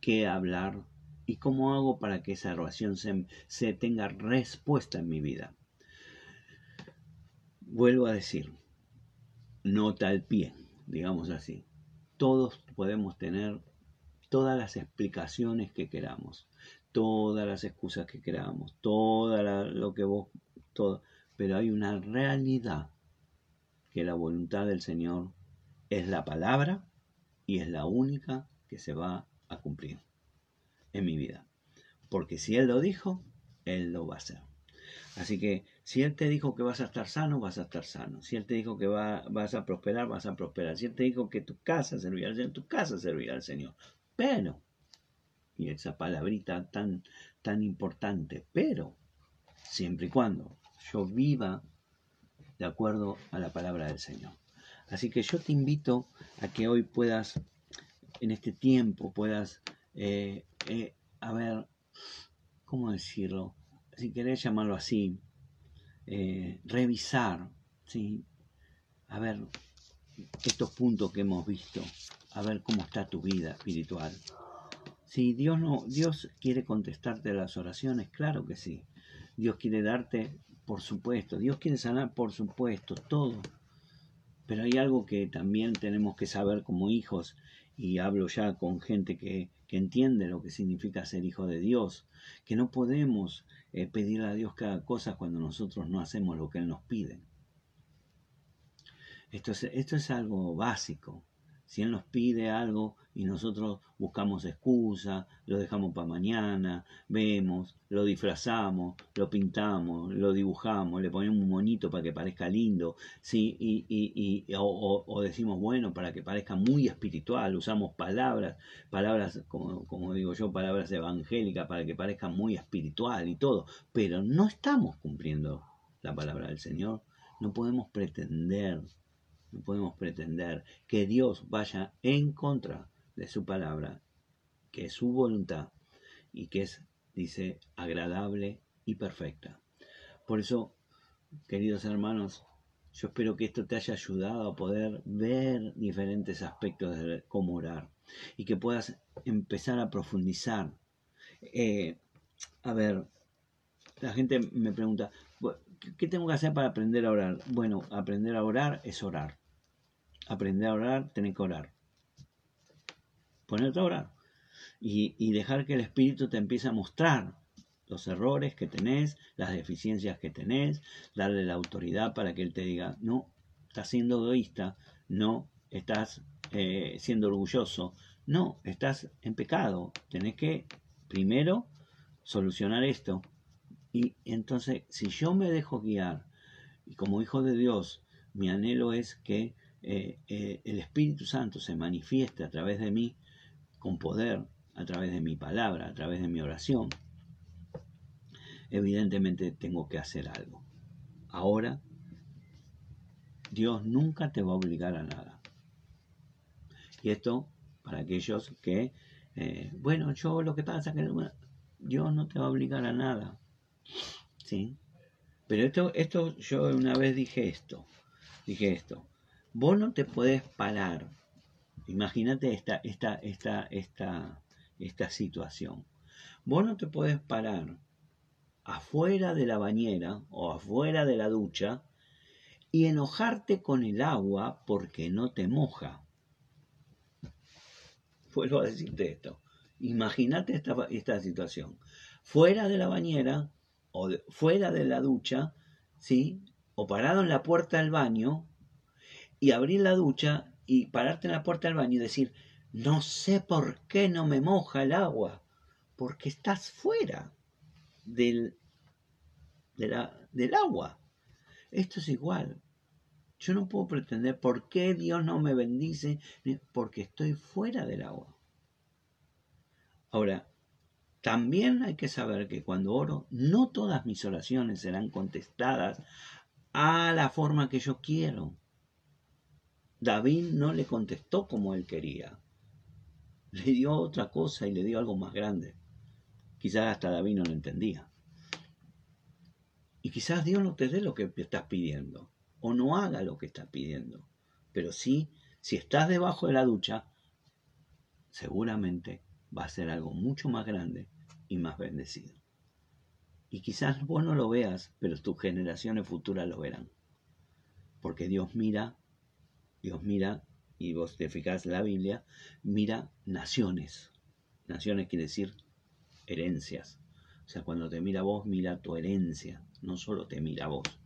[0.00, 0.86] qué hablar
[1.26, 5.57] y cómo hago para que esa oración se, se tenga respuesta en mi vida
[7.70, 8.52] vuelvo a decir,
[9.62, 10.54] nota al pie,
[10.86, 11.64] digamos así.
[12.16, 13.60] Todos podemos tener
[14.28, 16.48] todas las explicaciones que queramos,
[16.92, 20.28] todas las excusas que queramos, todo lo que vos,
[20.72, 21.02] todo,
[21.36, 22.90] pero hay una realidad
[23.90, 25.32] que la voluntad del Señor
[25.90, 26.84] es la palabra
[27.46, 30.00] y es la única que se va a cumplir
[30.92, 31.46] en mi vida.
[32.08, 33.22] Porque si Él lo dijo,
[33.64, 34.40] Él lo va a hacer.
[35.16, 38.20] Así que si Él te dijo que vas a estar sano, vas a estar sano.
[38.20, 40.76] Si Él te dijo que vas a prosperar, vas a prosperar.
[40.76, 43.74] Si Él te dijo que tu casa servirá al Señor, tu casa servirá al Señor.
[44.14, 44.60] Pero,
[45.56, 47.04] y esa palabrita tan,
[47.40, 48.96] tan importante, pero,
[49.62, 50.58] siempre y cuando
[50.92, 51.62] yo viva
[52.58, 54.32] de acuerdo a la palabra del Señor.
[54.88, 56.06] Así que yo te invito
[56.42, 57.40] a que hoy puedas,
[58.20, 59.62] en este tiempo, puedas,
[59.94, 61.66] eh, eh, a ver,
[62.66, 63.54] ¿cómo decirlo?
[63.96, 65.18] si querés llamarlo así,
[66.10, 67.50] eh, revisar,
[67.84, 68.24] ¿sí?
[69.08, 69.40] a ver
[70.42, 71.82] estos puntos que hemos visto,
[72.32, 74.10] a ver cómo está tu vida espiritual.
[75.04, 78.84] Si Dios no, Dios quiere contestarte las oraciones, claro que sí.
[79.36, 80.30] Dios quiere darte,
[80.64, 81.38] por supuesto.
[81.38, 83.42] Dios quiere sanar, por supuesto, todo.
[84.46, 87.36] Pero hay algo que también tenemos que saber como hijos,
[87.76, 92.06] y hablo ya con gente que, que entiende lo que significa ser hijo de Dios,
[92.46, 96.58] que no podemos eh, pedir a Dios cada cosa cuando nosotros no hacemos lo que
[96.58, 97.20] Él nos pide.
[99.30, 101.22] Esto es algo básico.
[101.68, 108.04] Si Él nos pide algo y nosotros buscamos excusa, lo dejamos para mañana, vemos, lo
[108.04, 113.54] disfrazamos, lo pintamos, lo dibujamos, le ponemos un monito para que parezca lindo, ¿sí?
[113.60, 118.56] y, y, y o, o, decimos, bueno, para que parezca muy espiritual, usamos palabras,
[118.88, 124.22] palabras, como, como digo yo, palabras evangélicas para que parezca muy espiritual y todo, pero
[124.22, 125.62] no estamos cumpliendo
[126.00, 127.02] la palabra del Señor,
[127.40, 128.80] no podemos pretender
[129.52, 134.00] no podemos pretender que Dios vaya en contra de su palabra,
[134.70, 135.70] que es su voluntad
[136.32, 136.82] y que es,
[137.14, 139.60] dice, agradable y perfecta.
[140.26, 140.74] Por eso,
[141.46, 142.44] queridos hermanos,
[142.92, 147.90] yo espero que esto te haya ayudado a poder ver diferentes aspectos de cómo orar
[148.36, 150.72] y que puedas empezar a profundizar.
[151.40, 151.96] Eh,
[152.62, 153.04] a ver,
[154.00, 155.10] la gente me pregunta,
[155.96, 157.38] ¿qué tengo que hacer para aprender a orar?
[157.46, 159.37] Bueno, aprender a orar es orar.
[160.28, 161.72] Aprender a orar, tener que orar.
[163.46, 164.12] Ponerte a orar.
[164.80, 167.34] Y, y dejar que el Espíritu te empiece a mostrar
[167.88, 170.82] los errores que tenés, las deficiencias que tenés,
[171.14, 173.30] darle la autoridad para que Él te diga, no,
[173.68, 174.76] estás siendo egoísta,
[175.08, 176.22] no, estás
[176.52, 177.94] eh, siendo orgulloso,
[178.26, 180.66] no, estás en pecado, tenés que
[181.08, 181.66] primero
[182.22, 183.22] solucionar esto,
[183.92, 186.26] y entonces, si yo me dejo guiar,
[186.84, 188.02] y como hijo de Dios,
[188.34, 193.16] mi anhelo es que eh, eh, el Espíritu Santo se manifieste a través de mí
[193.78, 196.88] con poder, a través de mi palabra, a través de mi oración,
[198.70, 200.62] evidentemente tengo que hacer algo.
[201.28, 201.80] Ahora,
[203.50, 205.40] Dios nunca te va a obligar a nada.
[207.02, 207.48] Y esto
[207.82, 208.92] para aquellos que,
[209.36, 211.08] eh, bueno, yo lo que pasa que
[211.78, 213.38] Dios no te va a obligar a nada.
[214.44, 214.76] ¿sí?
[215.46, 217.86] Pero esto, esto, yo una vez dije esto,
[218.46, 219.06] dije esto,
[219.52, 221.10] vos no te puedes parar,
[221.86, 224.42] imagínate esta, esta, esta, esta,
[224.78, 225.84] esta situación,
[226.44, 227.78] vos no te puedes parar
[228.64, 231.82] afuera de la bañera o afuera de la ducha
[232.70, 236.04] y enojarte con el agua porque no te moja.
[238.34, 239.40] Vuelvo a decirte esto.
[239.80, 241.78] Imagínate esta, esta situación.
[242.22, 243.50] Fuera de la bañera
[243.90, 245.54] o fuera de la ducha,
[245.96, 246.44] ¿sí?
[246.74, 248.46] O parado en la puerta del baño
[249.40, 252.32] y abrir la ducha y pararte en la puerta del baño y decir,
[252.72, 255.42] no sé por qué no me moja el agua,
[255.96, 257.32] porque estás fuera
[258.04, 258.56] del,
[259.76, 261.00] del agua.
[261.70, 262.60] Esto es igual.
[263.38, 266.18] Yo no puedo pretender por qué Dios no me bendice,
[266.72, 268.36] porque estoy fuera del agua.
[270.10, 270.48] Ahora,
[271.20, 276.02] también hay que saber que cuando oro, no todas mis oraciones serán contestadas
[276.72, 278.56] a la forma que yo quiero.
[280.00, 282.38] David no le contestó como él quería.
[283.50, 285.74] Le dio otra cosa y le dio algo más grande.
[286.58, 288.08] Quizás hasta David no lo entendía.
[290.02, 292.30] Y quizás Dios no te dé lo que estás pidiendo.
[292.60, 294.26] O no haga lo que estás pidiendo.
[294.72, 295.30] Pero sí,
[295.60, 297.06] si estás debajo de la ducha,
[298.30, 299.22] seguramente
[299.56, 301.08] va a ser algo mucho más grande
[301.48, 302.34] y más bendecido.
[303.50, 306.90] Y quizás vos no lo veas, pero tus generaciones futuras lo verán.
[308.00, 308.97] Porque Dios mira,
[309.82, 310.42] Dios mira,
[310.78, 312.24] y vos te fijas en la Biblia,
[312.62, 314.12] mira naciones.
[314.66, 315.54] Naciones quiere decir
[316.26, 317.00] herencias.
[317.44, 321.00] O sea, cuando te mira vos, mira tu herencia, no solo te mira vos.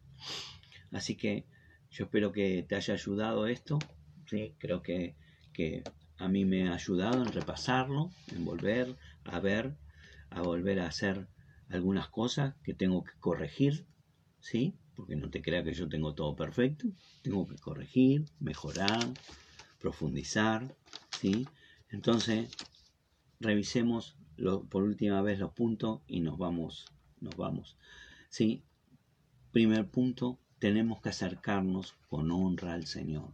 [0.90, 1.46] Así que
[1.90, 3.78] yo espero que te haya ayudado esto.
[4.26, 4.54] ¿sí?
[4.58, 5.14] Creo que,
[5.52, 5.84] que
[6.18, 9.76] a mí me ha ayudado en repasarlo, en volver a ver
[10.34, 11.28] a volver a hacer
[11.68, 13.86] algunas cosas que tengo que corregir,
[14.40, 14.74] ¿sí?
[15.02, 16.86] Porque no te creas que yo tengo todo perfecto,
[17.22, 19.02] tengo que corregir, mejorar,
[19.80, 20.76] profundizar,
[21.18, 21.48] ¿sí?
[21.88, 22.48] Entonces,
[23.40, 24.16] revisemos
[24.70, 26.86] por última vez los puntos y nos vamos,
[27.20, 27.76] nos vamos.
[28.28, 28.62] ¿Sí?
[29.50, 33.32] Primer punto, tenemos que acercarnos con honra al Señor.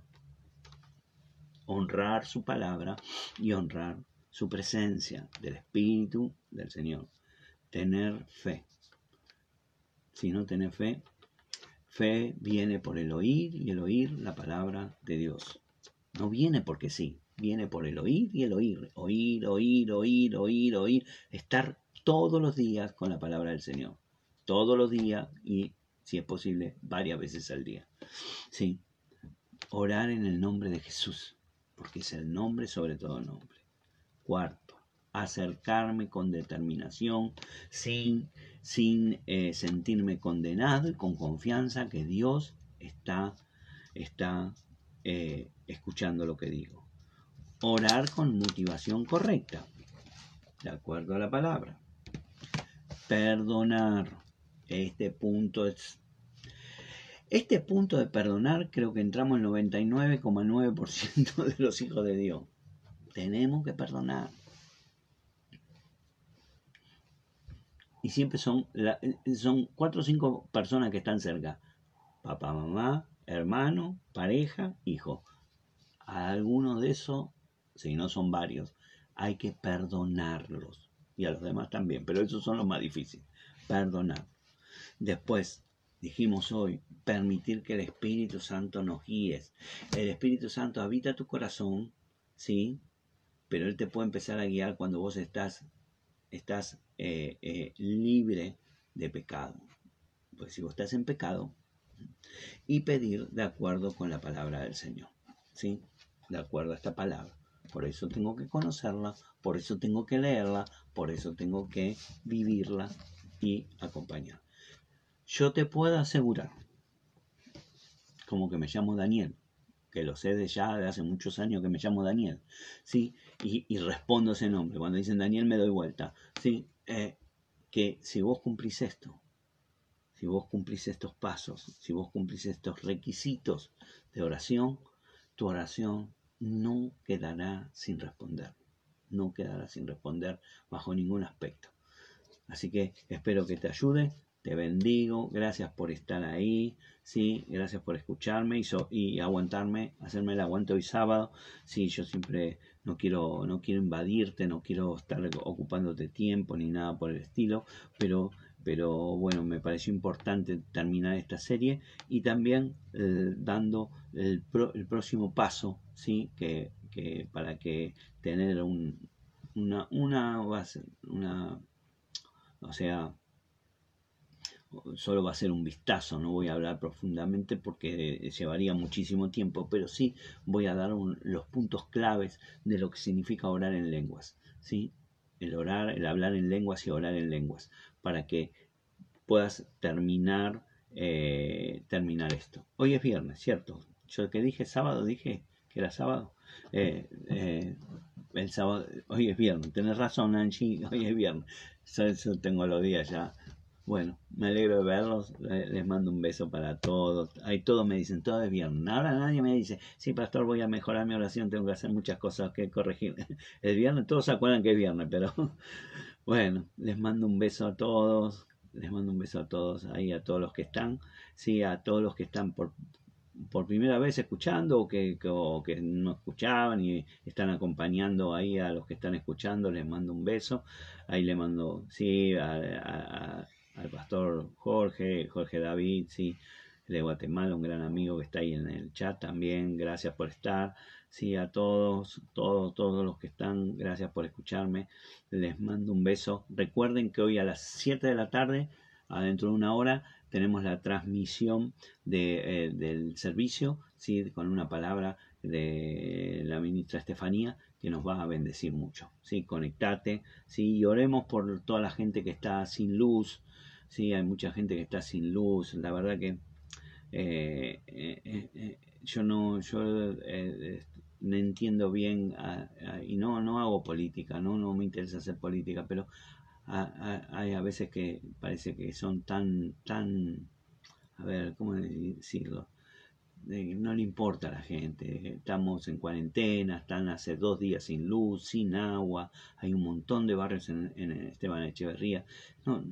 [1.67, 2.97] Honrar su palabra
[3.37, 3.99] y honrar
[4.31, 7.11] su presencia del Espíritu del Señor.
[7.69, 8.65] Tener fe.
[10.15, 11.03] Si no tenés fe,
[11.99, 15.61] fe viene por el oír y el oír la palabra de Dios.
[16.17, 18.93] No viene porque sí, viene por el oír y el oír.
[18.95, 21.07] Oír, oír, oír, oír, oír.
[21.33, 23.97] Estar todos los días con la palabra del Señor.
[24.45, 25.73] Todos los días y,
[26.05, 27.89] si es posible, varias veces al día.
[28.49, 28.79] Sí.
[29.71, 31.37] Orar en el nombre de Jesús,
[31.75, 33.59] porque es el nombre sobre todo nombre.
[34.23, 34.77] Cuarto,
[35.13, 37.33] acercarme con determinación,
[37.71, 38.31] sin,
[38.63, 43.35] sin eh, sentirme condenado y con confianza que Dios está,
[43.95, 44.55] está
[45.05, 46.87] eh, escuchando lo que digo.
[47.63, 49.67] Orar con motivación correcta,
[50.63, 51.79] de acuerdo a la palabra.
[53.09, 54.23] Perdonar.
[54.69, 55.99] Este punto es...
[57.31, 62.45] Este punto de perdonar creo que entramos el 99,9% de los hijos de Dios.
[63.13, 64.31] Tenemos que perdonar.
[68.09, 68.67] Y siempre son,
[69.37, 71.61] son cuatro o cinco personas que están cerca.
[72.23, 75.27] Papá, mamá, hermano, pareja, hijo.
[76.07, 77.29] A alguno de esos,
[77.75, 78.75] si no son varios,
[79.15, 80.91] hay que perdonarlos.
[81.19, 83.27] Y a los demás también, pero esos son los más difíciles.
[83.67, 84.27] Perdonar.
[84.99, 85.63] Después,
[86.01, 89.43] dijimos hoy, permitir que el Espíritu Santo nos guíe.
[89.95, 91.93] El Espíritu Santo habita tu corazón,
[92.37, 92.81] ¿sí?
[93.49, 95.67] Pero Él te puede empezar a guiar cuando vos estás,
[96.31, 98.59] estás eh, eh, libre
[98.95, 99.55] de pecado.
[100.37, 101.55] Pues si vos estás en pecado,
[102.67, 105.09] y pedir de acuerdo con la palabra del Señor.
[105.53, 105.81] ¿Sí?
[106.29, 107.35] De acuerdo a esta palabra.
[107.73, 110.65] Por eso tengo que conocerla, por eso tengo que leerla,
[110.95, 112.89] por eso tengo que vivirla
[113.41, 114.41] y acompañar.
[115.27, 116.51] Yo te puedo asegurar,
[118.27, 119.37] como que me llamo Daniel,
[120.03, 122.41] lo sé de ya de hace muchos años que me llamo Daniel,
[122.85, 123.15] ¿sí?
[123.43, 124.79] Y, respondo ese nombre.
[124.79, 126.69] Cuando dicen Daniel me doy vuelta, ¿sí?
[126.87, 127.17] Eh,
[127.71, 129.21] que si vos cumplís esto,
[130.15, 133.73] si vos cumplís estos pasos, si vos cumplís estos requisitos
[134.13, 134.79] de oración,
[135.37, 138.55] tu oración no quedará sin responder.
[139.11, 140.41] No quedará sin responder
[140.71, 141.69] bajo ningún aspecto.
[142.49, 144.13] Así que espero que te ayude,
[144.43, 150.41] te bendigo, gracias por estar ahí, sí, gracias por escucharme y, y aguantarme, hacerme el
[150.41, 151.33] aguante hoy sábado.
[151.65, 156.99] Sí, yo siempre no quiero, no quiero invadirte, no quiero estar ocupándote tiempo ni nada
[156.99, 157.65] por el estilo,
[157.99, 158.31] pero
[158.65, 165.81] pero bueno, me pareció importante terminar esta serie y también eh, dando el, próximo paso,
[165.95, 166.31] ¿sí?
[166.37, 166.73] Que,
[167.33, 169.09] para que tener un,
[169.55, 170.43] una, una,
[171.07, 171.61] una,
[172.61, 173.15] o sea,
[174.97, 179.69] solo va a ser un vistazo, no voy a hablar profundamente porque llevaría muchísimo tiempo,
[179.71, 180.15] pero sí
[180.45, 184.93] voy a dar los puntos claves de lo que significa orar en lenguas, ¿sí?
[185.41, 187.71] El orar, el hablar en lenguas y orar en lenguas
[188.03, 188.53] para que
[189.27, 190.65] puedas terminar,
[190.95, 192.67] eh, terminar esto.
[192.77, 193.81] Hoy es viernes, ¿cierto?
[194.07, 196.35] Yo que dije sábado, dije que era sábado.
[196.73, 197.77] Eh, eh,
[198.35, 201.47] el sábado, hoy es viernes, tenés razón Angie, hoy es viernes.
[201.85, 203.33] Eso, tengo los días ya.
[203.89, 207.31] Bueno, me alegro de verlos, les mando un beso para todos.
[207.43, 208.87] Ahí todos me dicen, todo es viernes.
[208.87, 212.19] Ahora nadie me dice, sí, pastor, voy a mejorar mi oración, tengo que hacer muchas
[212.19, 213.15] cosas que corregir.
[213.63, 215.33] El viernes, todos se acuerdan que es viernes, pero
[216.27, 220.23] bueno, les mando un beso a todos, les mando un beso a todos, ahí a
[220.23, 221.01] todos los que están,
[221.35, 222.75] sí, a todos los que están por,
[223.51, 228.87] por primera vez escuchando o que, que, no escuchaban y están acompañando ahí a los
[228.87, 230.63] que están escuchando, les mando un beso.
[231.07, 232.35] Ahí le mando, sí,
[233.79, 236.37] al pastor Jorge, Jorge David, sí,
[236.87, 240.75] de Guatemala, un gran amigo que está ahí en el chat también, gracias por estar.
[241.11, 244.89] Sí, a todos, todos, todos los que están, gracias por escucharme.
[245.31, 246.45] Les mando un beso.
[246.51, 248.69] Recuerden que hoy a las 7 de la tarde,
[249.09, 251.73] adentro de una hora, tenemos la transmisión
[252.05, 254.31] de, eh, del servicio, ¿sí?
[254.33, 259.11] con una palabra de la ministra Estefanía que nos va a bendecir mucho.
[259.23, 259.45] ¿sí?
[259.45, 260.77] Conectate ¿sí?
[260.77, 263.43] y oremos por toda la gente que está sin luz.
[263.89, 264.13] ¿Sí?
[264.13, 265.75] Hay mucha gente que está sin luz.
[265.75, 266.39] La verdad que
[267.13, 269.83] eh, eh, yo no, yo
[271.21, 272.35] no entiendo bien
[273.07, 274.59] y no, no hago política, ¿no?
[274.59, 276.07] no me interesa hacer política, pero
[276.67, 280.49] hay a veces que parece que son tan, tan,
[281.17, 282.69] a ver, ¿cómo decirlo?
[283.47, 288.45] no le importa a la gente, estamos en cuarentena, están hace dos días sin luz,
[288.45, 292.25] sin agua, hay un montón de barrios en, en Esteban Echeverría,
[292.67, 292.85] no,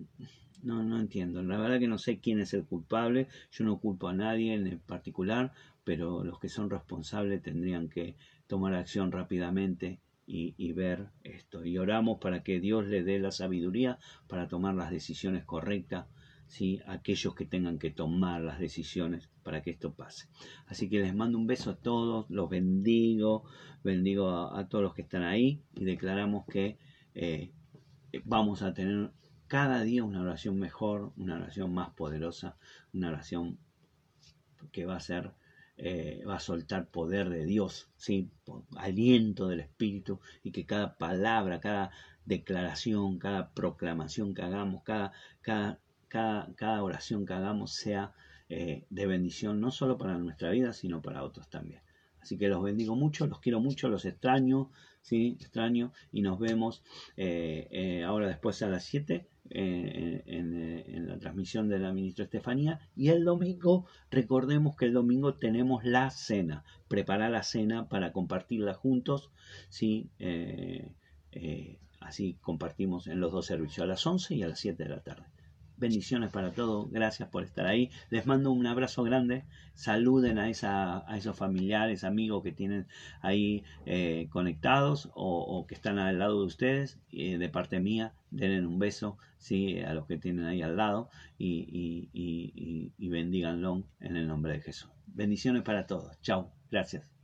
[0.67, 4.09] no, no entiendo, la verdad que no sé quién es el culpable, yo no culpo
[4.09, 5.53] a nadie en particular,
[5.85, 8.17] pero los que son responsables tendrían que
[8.49, 11.65] tomar acción rápidamente y, ver esto.
[11.65, 16.07] Y oramos para que Dios le dé la sabiduría para tomar las decisiones correctas,
[16.49, 16.81] ¿sí?
[16.89, 20.27] aquellos que tengan que tomar las decisiones para que esto pase.
[20.67, 23.45] Así que les mando un beso a todos, los bendigo,
[23.85, 26.77] bendigo a, todos los que están ahí y declaramos que
[27.15, 27.53] eh,
[28.25, 29.13] vamos a tener
[29.49, 32.57] cada día una oración mejor, una oración más poderosa,
[32.93, 33.59] una oración
[34.73, 35.33] que va a ser
[35.79, 38.31] eh, va a soltar poder de Dios, ¿sí?
[38.77, 41.91] aliento del Espíritu, y que cada palabra, cada
[42.25, 45.79] declaración, cada proclamación que hagamos, cada, cada,
[46.09, 48.15] cada, oración que hagamos sea
[48.49, 51.83] eh, de bendición, no solo para nuestra vida, sino para otros también.
[52.27, 55.37] Así que los bendigo mucho, los quiero mucho, los extraño, ¿sí?
[55.41, 55.93] Extraño.
[56.11, 56.83] Y nos vemos
[57.17, 62.81] eh, eh, ahora después a las 7 eh, en, la transmisión de la ministra Estefanía.
[62.97, 66.65] Y el domingo, recordemos que el domingo tenemos la cena.
[66.89, 69.31] Prepara la cena para compartirla juntos,
[69.69, 70.11] ¿sí?
[72.01, 75.01] así compartimos en los dos servicios, a las 11 y a las 7 de la
[75.01, 75.36] tarde.
[75.79, 77.91] Bendiciones para todos, gracias por estar ahí.
[78.11, 79.45] Les mando un abrazo grande.
[79.75, 82.87] Saluden a, esa, a esos familiares, amigos que tienen
[83.21, 86.99] ahí eh, conectados o, que están al lado de ustedes.
[87.13, 89.81] de parte mía, denle un beso ¿sí?
[89.81, 94.61] a los que tienen ahí al lado y, y, y, bendiganlo en el nombre de
[94.61, 94.91] Jesús.
[95.07, 96.21] Bendiciones para todos.
[96.23, 97.16] Chao, gracias.